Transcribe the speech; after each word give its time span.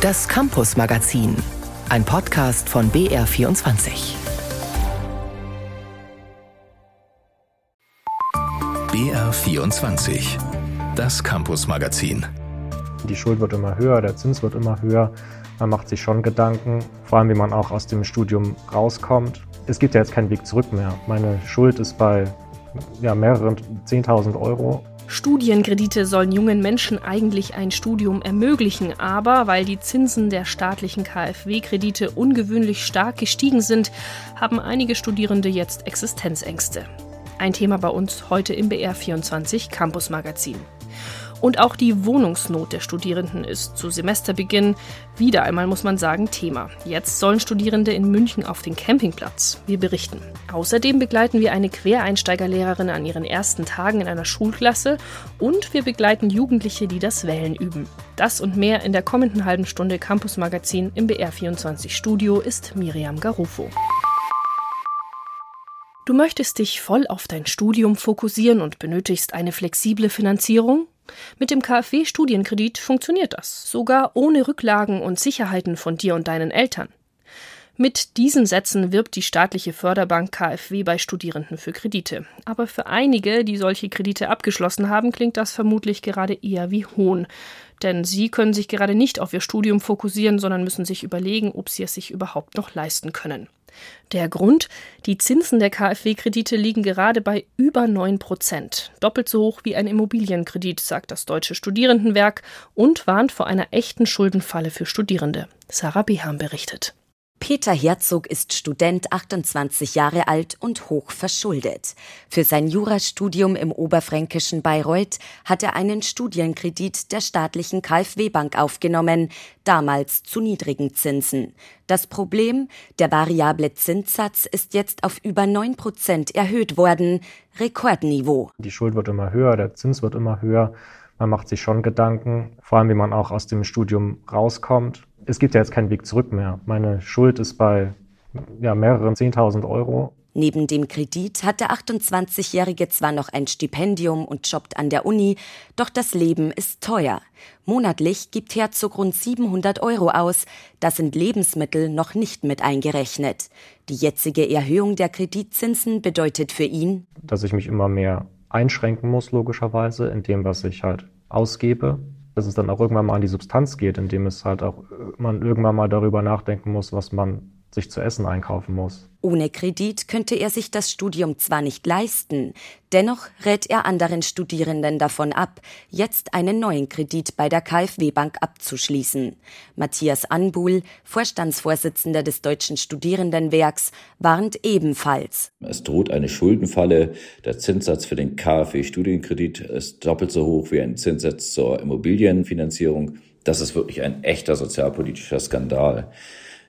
Das 0.00 0.26
Campus 0.26 0.78
Magazin, 0.78 1.36
ein 1.90 2.04
Podcast 2.04 2.70
von 2.70 2.90
BR24. 2.90 4.14
BR24, 8.88 10.38
das 10.96 11.22
Campus 11.22 11.66
Magazin. 11.66 12.24
Die 13.06 13.14
Schuld 13.14 13.40
wird 13.40 13.52
immer 13.52 13.76
höher, 13.76 14.00
der 14.00 14.16
Zins 14.16 14.42
wird 14.42 14.54
immer 14.54 14.80
höher. 14.80 15.12
Man 15.58 15.68
macht 15.68 15.90
sich 15.90 16.00
schon 16.00 16.22
Gedanken, 16.22 16.82
vor 17.04 17.18
allem 17.18 17.28
wie 17.28 17.34
man 17.34 17.52
auch 17.52 17.70
aus 17.70 17.86
dem 17.86 18.02
Studium 18.02 18.56
rauskommt. 18.72 19.42
Es 19.66 19.78
gibt 19.78 19.92
ja 19.92 20.00
jetzt 20.00 20.12
keinen 20.12 20.30
Weg 20.30 20.46
zurück 20.46 20.72
mehr. 20.72 20.94
Meine 21.08 21.38
Schuld 21.44 21.78
ist 21.78 21.98
bei 21.98 22.24
ja, 23.02 23.14
mehreren 23.14 23.54
10.000 23.86 24.40
Euro. 24.40 24.82
Studienkredite 25.10 26.06
sollen 26.06 26.30
jungen 26.30 26.60
Menschen 26.60 27.02
eigentlich 27.02 27.54
ein 27.54 27.72
Studium 27.72 28.22
ermöglichen, 28.22 29.00
aber 29.00 29.48
weil 29.48 29.64
die 29.64 29.80
Zinsen 29.80 30.30
der 30.30 30.44
staatlichen 30.44 31.02
KfW-Kredite 31.02 32.12
ungewöhnlich 32.12 32.86
stark 32.86 33.16
gestiegen 33.16 33.60
sind, 33.60 33.90
haben 34.36 34.60
einige 34.60 34.94
Studierende 34.94 35.48
jetzt 35.48 35.88
Existenzängste. 35.88 36.84
Ein 37.38 37.52
Thema 37.52 37.78
bei 37.78 37.88
uns 37.88 38.30
heute 38.30 38.54
im 38.54 38.68
BR24 38.68 39.68
Campus 39.72 40.10
Magazin. 40.10 40.54
Und 41.40 41.58
auch 41.58 41.76
die 41.76 42.04
Wohnungsnot 42.04 42.72
der 42.72 42.80
Studierenden 42.80 43.44
ist 43.44 43.76
zu 43.76 43.90
Semesterbeginn 43.90 44.74
wieder 45.16 45.42
einmal, 45.42 45.66
muss 45.66 45.84
man 45.84 45.98
sagen, 45.98 46.30
Thema. 46.30 46.70
Jetzt 46.84 47.18
sollen 47.18 47.40
Studierende 47.40 47.92
in 47.92 48.10
München 48.10 48.44
auf 48.44 48.62
den 48.62 48.76
Campingplatz. 48.76 49.60
Wir 49.66 49.78
berichten. 49.78 50.20
Außerdem 50.52 50.98
begleiten 50.98 51.40
wir 51.40 51.52
eine 51.52 51.68
Quereinsteigerlehrerin 51.68 52.90
an 52.90 53.06
ihren 53.06 53.24
ersten 53.24 53.64
Tagen 53.64 54.00
in 54.00 54.08
einer 54.08 54.24
Schulklasse 54.24 54.98
und 55.38 55.72
wir 55.72 55.82
begleiten 55.82 56.30
Jugendliche, 56.30 56.86
die 56.86 56.98
das 56.98 57.26
Wählen 57.26 57.54
üben. 57.54 57.86
Das 58.16 58.40
und 58.40 58.56
mehr 58.56 58.82
in 58.82 58.92
der 58.92 59.02
kommenden 59.02 59.44
halben 59.44 59.66
Stunde 59.66 59.98
Campus 59.98 60.36
Magazin 60.36 60.92
im 60.94 61.06
BR24 61.06 61.90
Studio 61.90 62.40
ist 62.40 62.76
Miriam 62.76 63.18
Garufo. 63.18 63.70
Du 66.06 66.14
möchtest 66.14 66.58
dich 66.58 66.80
voll 66.80 67.06
auf 67.06 67.28
dein 67.28 67.46
Studium 67.46 67.94
fokussieren 67.94 68.60
und 68.60 68.78
benötigst 68.78 69.32
eine 69.32 69.52
flexible 69.52 70.10
Finanzierung? 70.10 70.88
Mit 71.38 71.50
dem 71.50 71.62
KfW-Studienkredit 71.62 72.78
funktioniert 72.78 73.34
das, 73.34 73.70
sogar 73.70 74.12
ohne 74.14 74.46
Rücklagen 74.46 75.02
und 75.02 75.18
Sicherheiten 75.18 75.76
von 75.76 75.96
dir 75.96 76.14
und 76.14 76.28
deinen 76.28 76.50
Eltern. 76.50 76.88
Mit 77.80 78.18
diesen 78.18 78.44
Sätzen 78.44 78.92
wirbt 78.92 79.16
die 79.16 79.22
staatliche 79.22 79.72
Förderbank 79.72 80.32
KfW 80.32 80.82
bei 80.82 80.98
Studierenden 80.98 81.56
für 81.56 81.72
Kredite. 81.72 82.26
Aber 82.44 82.66
für 82.66 82.86
einige, 82.86 83.42
die 83.42 83.56
solche 83.56 83.88
Kredite 83.88 84.28
abgeschlossen 84.28 84.90
haben, 84.90 85.12
klingt 85.12 85.38
das 85.38 85.52
vermutlich 85.52 86.02
gerade 86.02 86.34
eher 86.34 86.70
wie 86.70 86.84
Hohn. 86.84 87.26
Denn 87.82 88.04
sie 88.04 88.28
können 88.28 88.52
sich 88.52 88.68
gerade 88.68 88.94
nicht 88.94 89.18
auf 89.18 89.32
ihr 89.32 89.40
Studium 89.40 89.80
fokussieren, 89.80 90.38
sondern 90.38 90.62
müssen 90.62 90.84
sich 90.84 91.02
überlegen, 91.02 91.52
ob 91.52 91.70
sie 91.70 91.82
es 91.82 91.94
sich 91.94 92.10
überhaupt 92.10 92.54
noch 92.54 92.74
leisten 92.74 93.14
können. 93.14 93.48
Der 94.12 94.28
Grund? 94.28 94.68
Die 95.06 95.18
Zinsen 95.18 95.58
der 95.58 95.70
KfW-Kredite 95.70 96.56
liegen 96.56 96.82
gerade 96.82 97.20
bei 97.20 97.46
über 97.56 97.86
9 97.86 98.18
Prozent. 98.18 98.92
Doppelt 99.00 99.28
so 99.28 99.42
hoch 99.42 99.60
wie 99.64 99.76
ein 99.76 99.86
Immobilienkredit, 99.86 100.80
sagt 100.80 101.10
das 101.10 101.26
Deutsche 101.26 101.54
Studierendenwerk 101.54 102.42
und 102.74 103.06
warnt 103.06 103.32
vor 103.32 103.46
einer 103.46 103.68
echten 103.70 104.06
Schuldenfalle 104.06 104.70
für 104.70 104.86
Studierende. 104.86 105.48
Sarah 105.68 106.02
Beham 106.02 106.38
berichtet. 106.38 106.94
Peter 107.40 107.72
Herzog 107.72 108.26
ist 108.26 108.52
Student, 108.52 109.12
28 109.12 109.94
Jahre 109.94 110.28
alt 110.28 110.56
und 110.60 110.90
hoch 110.90 111.10
verschuldet. 111.10 111.96
Für 112.28 112.44
sein 112.44 112.68
Jurastudium 112.68 113.56
im 113.56 113.72
oberfränkischen 113.72 114.60
Bayreuth 114.60 115.18
hat 115.46 115.62
er 115.62 115.74
einen 115.74 116.02
Studienkredit 116.02 117.10
der 117.10 117.22
staatlichen 117.22 117.80
KfW-Bank 117.80 118.56
aufgenommen, 118.56 119.30
damals 119.64 120.22
zu 120.22 120.40
niedrigen 120.40 120.94
Zinsen. 120.94 121.54
Das 121.86 122.06
Problem, 122.06 122.68
der 122.98 123.10
variable 123.10 123.72
Zinssatz 123.72 124.44
ist 124.44 124.74
jetzt 124.74 125.02
auf 125.02 125.18
über 125.24 125.46
9 125.46 125.76
Prozent 125.76 126.34
erhöht 126.34 126.76
worden, 126.76 127.20
Rekordniveau. 127.58 128.50
Die 128.58 128.70
Schuld 128.70 128.94
wird 128.94 129.08
immer 129.08 129.32
höher, 129.32 129.56
der 129.56 129.74
Zins 129.74 130.02
wird 130.02 130.14
immer 130.14 130.42
höher. 130.42 130.74
Man 131.18 131.30
macht 131.30 131.48
sich 131.48 131.60
schon 131.60 131.82
Gedanken, 131.82 132.56
vor 132.62 132.78
allem 132.78 132.90
wie 132.90 132.94
man 132.94 133.12
auch 133.12 133.30
aus 133.30 133.46
dem 133.46 133.64
Studium 133.64 134.18
rauskommt 134.30 135.06
es 135.26 135.38
gibt 135.38 135.54
ja 135.54 135.60
jetzt 135.60 135.72
keinen 135.72 135.90
Weg 135.90 136.06
zurück 136.06 136.32
mehr. 136.32 136.60
Meine 136.66 137.00
Schuld 137.00 137.38
ist 137.38 137.54
bei 137.54 137.92
ja, 138.60 138.74
mehreren 138.74 139.14
10.000 139.14 139.68
Euro. 139.68 140.12
Neben 140.32 140.68
dem 140.68 140.86
Kredit 140.86 141.42
hat 141.42 141.58
der 141.58 141.72
28-Jährige 141.72 142.88
zwar 142.88 143.10
noch 143.10 143.30
ein 143.30 143.48
Stipendium 143.48 144.24
und 144.24 144.50
jobbt 144.50 144.76
an 144.76 144.88
der 144.88 145.04
Uni, 145.04 145.36
doch 145.74 145.90
das 145.90 146.14
Leben 146.14 146.52
ist 146.52 146.82
teuer. 146.82 147.20
Monatlich 147.64 148.30
gibt 148.30 148.54
Herzog 148.54 148.96
rund 148.96 149.14
700 149.14 149.82
Euro 149.82 150.10
aus. 150.10 150.46
Das 150.78 150.96
sind 150.96 151.16
Lebensmittel 151.16 151.88
noch 151.88 152.14
nicht 152.14 152.44
mit 152.44 152.62
eingerechnet. 152.62 153.50
Die 153.88 153.96
jetzige 153.96 154.48
Erhöhung 154.48 154.94
der 154.94 155.08
Kreditzinsen 155.08 156.00
bedeutet 156.00 156.52
für 156.52 156.64
ihn, 156.64 157.06
dass 157.22 157.42
ich 157.42 157.52
mich 157.52 157.66
immer 157.66 157.88
mehr 157.88 158.26
einschränken 158.48 159.10
muss, 159.10 159.32
logischerweise, 159.32 160.08
in 160.08 160.22
dem, 160.22 160.44
was 160.44 160.62
ich 160.62 160.84
halt 160.84 161.06
ausgebe 161.28 161.98
dass 162.40 162.46
es 162.46 162.54
dann 162.54 162.70
auch 162.70 162.80
irgendwann 162.80 163.04
mal 163.04 163.16
an 163.16 163.20
die 163.20 163.28
Substanz 163.28 163.76
geht, 163.76 163.98
indem 163.98 164.26
es 164.26 164.46
halt 164.46 164.62
auch 164.62 164.82
man 165.18 165.42
irgendwann 165.42 165.76
mal 165.76 165.90
darüber 165.90 166.22
nachdenken 166.22 166.72
muss, 166.72 166.90
was 166.90 167.12
man 167.12 167.59
sich 167.72 167.90
zu 167.90 168.00
essen 168.00 168.26
einkaufen 168.26 168.74
muss. 168.74 169.08
Ohne 169.22 169.50
Kredit 169.50 170.08
könnte 170.08 170.34
er 170.34 170.48
sich 170.48 170.70
das 170.70 170.90
Studium 170.90 171.38
zwar 171.38 171.60
nicht 171.60 171.86
leisten, 171.86 172.54
dennoch 172.90 173.26
rät 173.44 173.68
er 173.68 173.84
anderen 173.84 174.22
Studierenden 174.22 174.98
davon 174.98 175.34
ab, 175.34 175.60
jetzt 175.90 176.32
einen 176.32 176.58
neuen 176.58 176.88
Kredit 176.88 177.36
bei 177.36 177.50
der 177.50 177.60
KfW 177.60 178.12
Bank 178.12 178.38
abzuschließen. 178.40 179.36
Matthias 179.76 180.24
Anbuhl, 180.24 180.82
Vorstandsvorsitzender 181.04 182.22
des 182.22 182.40
Deutschen 182.40 182.78
Studierendenwerks, 182.78 183.92
warnt 184.18 184.64
ebenfalls. 184.64 185.52
Es 185.60 185.82
droht 185.82 186.10
eine 186.10 186.30
Schuldenfalle. 186.30 187.12
Der 187.44 187.58
Zinssatz 187.58 188.06
für 188.06 188.16
den 188.16 188.36
KfW 188.36 188.82
Studienkredit 188.82 189.60
ist 189.60 190.04
doppelt 190.06 190.32
so 190.32 190.46
hoch 190.46 190.70
wie 190.70 190.80
ein 190.80 190.96
Zinssatz 190.96 191.52
zur 191.52 191.78
Immobilienfinanzierung. 191.78 193.18
Das 193.44 193.60
ist 193.60 193.74
wirklich 193.74 194.00
ein 194.00 194.24
echter 194.24 194.56
sozialpolitischer 194.56 195.40
Skandal. 195.40 196.10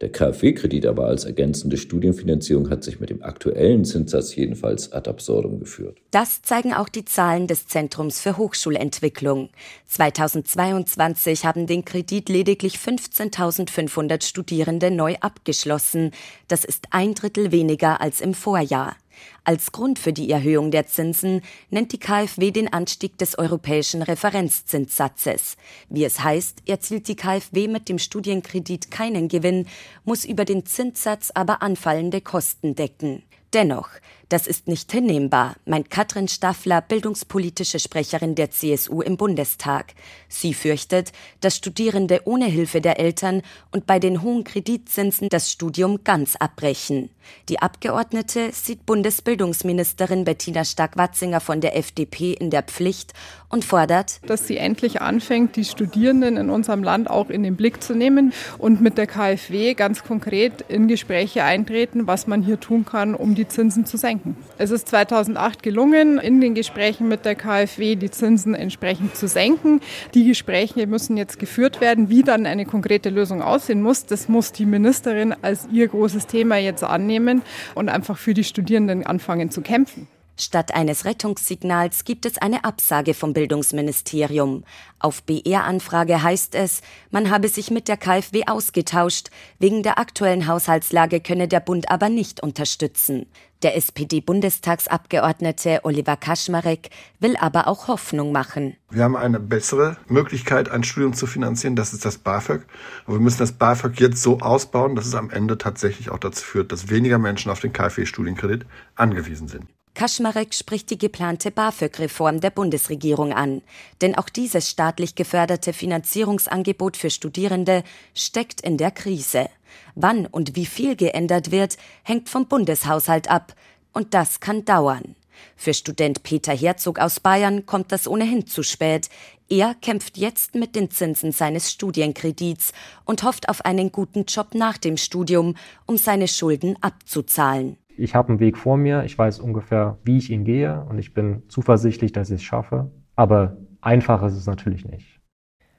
Der 0.01 0.11
KfW-Kredit 0.11 0.87
aber 0.87 1.05
als 1.05 1.25
ergänzende 1.25 1.77
Studienfinanzierung 1.77 2.71
hat 2.71 2.83
sich 2.83 2.99
mit 2.99 3.11
dem 3.11 3.21
aktuellen 3.21 3.85
Zinssatz 3.85 4.35
jedenfalls 4.35 4.91
ad 4.91 5.07
absurdum 5.07 5.59
geführt. 5.59 5.99
Das 6.09 6.41
zeigen 6.41 6.73
auch 6.73 6.89
die 6.89 7.05
Zahlen 7.05 7.45
des 7.45 7.67
Zentrums 7.67 8.19
für 8.19 8.35
Hochschulentwicklung. 8.35 9.49
2022 9.85 11.45
haben 11.45 11.67
den 11.67 11.85
Kredit 11.85 12.29
lediglich 12.29 12.77
15.500 12.77 14.23
Studierende 14.23 14.89
neu 14.89 15.15
abgeschlossen. 15.21 16.11
Das 16.47 16.65
ist 16.65 16.87
ein 16.89 17.13
Drittel 17.13 17.51
weniger 17.51 18.01
als 18.01 18.21
im 18.21 18.33
Vorjahr. 18.33 18.95
Als 19.43 19.71
Grund 19.71 19.99
für 19.99 20.13
die 20.13 20.29
Erhöhung 20.29 20.71
der 20.71 20.87
Zinsen 20.87 21.41
nennt 21.69 21.91
die 21.91 21.99
KfW 21.99 22.51
den 22.51 22.71
Anstieg 22.71 23.17
des 23.17 23.37
europäischen 23.37 24.01
Referenzzinssatzes. 24.01 25.57
Wie 25.89 26.03
es 26.03 26.23
heißt, 26.23 26.63
erzielt 26.67 27.07
die 27.07 27.15
KfW 27.15 27.67
mit 27.67 27.89
dem 27.89 27.99
Studienkredit 27.99 28.91
keinen 28.91 29.27
Gewinn, 29.27 29.67
muss 30.05 30.25
über 30.25 30.45
den 30.45 30.65
Zinssatz 30.65 31.31
aber 31.33 31.61
anfallende 31.61 32.21
Kosten 32.21 32.75
decken. 32.75 33.23
Dennoch, 33.53 33.89
das 34.29 34.47
ist 34.47 34.69
nicht 34.69 34.89
hinnehmbar, 34.93 35.57
meint 35.65 35.89
Katrin 35.89 36.29
Staffler, 36.29 36.79
bildungspolitische 36.79 37.79
Sprecherin 37.79 38.33
der 38.33 38.49
CSU 38.49 39.01
im 39.01 39.17
Bundestag. 39.17 39.93
Sie 40.29 40.53
fürchtet, 40.53 41.11
dass 41.41 41.57
Studierende 41.57 42.21
ohne 42.23 42.45
Hilfe 42.45 42.79
der 42.79 42.97
Eltern 42.97 43.41
und 43.71 43.85
bei 43.85 43.99
den 43.99 44.21
hohen 44.21 44.45
Kreditzinsen 44.45 45.27
das 45.27 45.51
Studium 45.51 46.05
ganz 46.05 46.37
abbrechen. 46.37 47.09
Die 47.49 47.59
Abgeordnete 47.59 48.53
sieht 48.53 48.85
Bundesbildungsministerin 48.85 50.23
Bettina 50.23 50.63
Stark-Watzinger 50.63 51.41
von 51.41 51.59
der 51.59 51.75
FDP 51.75 52.31
in 52.31 52.51
der 52.51 52.63
Pflicht 52.63 53.11
und 53.51 53.65
fordert, 53.65 54.19
dass 54.25 54.47
sie 54.47 54.57
endlich 54.57 55.01
anfängt, 55.01 55.55
die 55.55 55.65
Studierenden 55.65 56.37
in 56.37 56.49
unserem 56.49 56.83
Land 56.83 57.09
auch 57.09 57.29
in 57.29 57.43
den 57.43 57.55
Blick 57.55 57.83
zu 57.83 57.93
nehmen 57.93 58.33
und 58.57 58.81
mit 58.81 58.97
der 58.97 59.07
KfW 59.07 59.73
ganz 59.73 60.03
konkret 60.03 60.65
in 60.69 60.87
Gespräche 60.87 61.43
eintreten, 61.43 62.07
was 62.07 62.27
man 62.27 62.41
hier 62.41 62.59
tun 62.59 62.85
kann, 62.85 63.13
um 63.13 63.35
die 63.35 63.47
Zinsen 63.47 63.85
zu 63.85 63.97
senken. 63.97 64.37
Es 64.57 64.71
ist 64.71 64.87
2008 64.87 65.61
gelungen, 65.61 66.17
in 66.17 66.39
den 66.39 66.55
Gesprächen 66.55 67.07
mit 67.07 67.25
der 67.25 67.35
KfW 67.35 67.95
die 67.95 68.09
Zinsen 68.09 68.55
entsprechend 68.55 69.15
zu 69.15 69.27
senken. 69.27 69.81
Die 70.13 70.25
Gespräche 70.25 70.87
müssen 70.87 71.17
jetzt 71.17 71.37
geführt 71.37 71.81
werden. 71.81 72.09
Wie 72.09 72.23
dann 72.23 72.45
eine 72.45 72.65
konkrete 72.65 73.09
Lösung 73.09 73.41
aussehen 73.41 73.81
muss, 73.81 74.05
das 74.05 74.29
muss 74.29 74.53
die 74.53 74.65
Ministerin 74.65 75.35
als 75.41 75.67
ihr 75.71 75.87
großes 75.87 76.27
Thema 76.27 76.57
jetzt 76.57 76.83
annehmen 76.83 77.41
und 77.75 77.89
einfach 77.89 78.17
für 78.17 78.33
die 78.33 78.43
Studierenden 78.43 79.05
anfangen 79.05 79.51
zu 79.51 79.61
kämpfen. 79.61 80.07
Statt 80.37 80.73
eines 80.73 81.05
Rettungssignals 81.05 82.03
gibt 82.03 82.25
es 82.25 82.37
eine 82.37 82.63
Absage 82.63 83.13
vom 83.13 83.33
Bildungsministerium. 83.33 84.63
Auf 84.99 85.23
BR-Anfrage 85.23 86.23
heißt 86.23 86.55
es, 86.55 86.81
man 87.11 87.29
habe 87.29 87.47
sich 87.47 87.69
mit 87.69 87.87
der 87.87 87.97
KfW 87.97 88.43
ausgetauscht. 88.47 89.29
Wegen 89.59 89.83
der 89.83 89.99
aktuellen 89.99 90.47
Haushaltslage 90.47 91.19
könne 91.19 91.47
der 91.47 91.59
Bund 91.59 91.91
aber 91.91 92.09
nicht 92.09 92.41
unterstützen. 92.41 93.27
Der 93.63 93.77
SPD-Bundestagsabgeordnete 93.77 95.81
Oliver 95.83 96.17
Kaschmarek 96.17 96.89
will 97.19 97.37
aber 97.37 97.67
auch 97.67 97.87
Hoffnung 97.87 98.31
machen. 98.31 98.75
Wir 98.89 99.03
haben 99.03 99.15
eine 99.15 99.39
bessere 99.39 99.97
Möglichkeit, 100.07 100.71
ein 100.71 100.83
Studium 100.83 101.13
zu 101.13 101.27
finanzieren, 101.27 101.75
das 101.75 101.93
ist 101.93 102.03
das 102.03 102.17
BAföG. 102.17 102.65
Und 103.05 103.13
wir 103.13 103.21
müssen 103.21 103.37
das 103.37 103.51
BAföG 103.51 103.99
jetzt 103.99 104.23
so 104.23 104.39
ausbauen, 104.39 104.95
dass 104.95 105.05
es 105.05 105.13
am 105.13 105.29
Ende 105.29 105.59
tatsächlich 105.59 106.09
auch 106.09 106.17
dazu 106.17 106.43
führt, 106.43 106.71
dass 106.71 106.89
weniger 106.89 107.19
Menschen 107.19 107.51
auf 107.51 107.59
den 107.59 107.71
KfW-Studienkredit 107.71 108.65
angewiesen 108.95 109.47
sind. 109.47 109.67
Kaschmarek 109.93 110.53
spricht 110.53 110.89
die 110.89 110.97
geplante 110.97 111.51
BAföG-Reform 111.51 112.39
der 112.39 112.49
Bundesregierung 112.49 113.33
an. 113.33 113.61
Denn 114.01 114.17
auch 114.17 114.29
dieses 114.29 114.69
staatlich 114.69 115.15
geförderte 115.15 115.73
Finanzierungsangebot 115.73 116.97
für 116.97 117.09
Studierende 117.09 117.83
steckt 118.15 118.61
in 118.61 118.77
der 118.77 118.91
Krise. 118.91 119.49
Wann 119.95 120.25
und 120.25 120.55
wie 120.55 120.65
viel 120.65 120.95
geändert 120.95 121.51
wird, 121.51 121.77
hängt 122.03 122.29
vom 122.29 122.47
Bundeshaushalt 122.47 123.29
ab. 123.29 123.53
Und 123.93 124.13
das 124.13 124.39
kann 124.39 124.63
dauern. 124.63 125.15
Für 125.55 125.73
Student 125.73 126.23
Peter 126.23 126.55
Herzog 126.55 126.99
aus 126.99 127.19
Bayern 127.19 127.65
kommt 127.65 127.91
das 127.91 128.07
ohnehin 128.07 128.47
zu 128.47 128.63
spät. 128.63 129.09
Er 129.49 129.75
kämpft 129.75 130.17
jetzt 130.17 130.55
mit 130.55 130.75
den 130.75 130.89
Zinsen 130.91 131.33
seines 131.33 131.71
Studienkredits 131.71 132.71
und 133.03 133.23
hofft 133.23 133.49
auf 133.49 133.65
einen 133.65 133.91
guten 133.91 134.25
Job 134.25 134.53
nach 134.53 134.77
dem 134.77 134.95
Studium, 134.95 135.55
um 135.85 135.97
seine 135.97 136.27
Schulden 136.27 136.77
abzuzahlen 136.81 137.77
ich 137.97 138.15
habe 138.15 138.29
einen 138.29 138.39
Weg 138.39 138.57
vor 138.57 138.77
mir, 138.77 139.03
ich 139.03 139.17
weiß 139.17 139.39
ungefähr, 139.39 139.97
wie 140.03 140.17
ich 140.17 140.29
ihn 140.29 140.43
gehe 140.43 140.85
und 140.89 140.97
ich 140.99 141.13
bin 141.13 141.43
zuversichtlich, 141.47 142.11
dass 142.11 142.29
ich 142.29 142.35
es 142.35 142.43
schaffe. 142.43 142.91
Aber 143.15 143.57
einfach 143.81 144.23
ist 144.23 144.35
es 144.35 144.45
natürlich 144.45 144.85
nicht. 144.85 145.19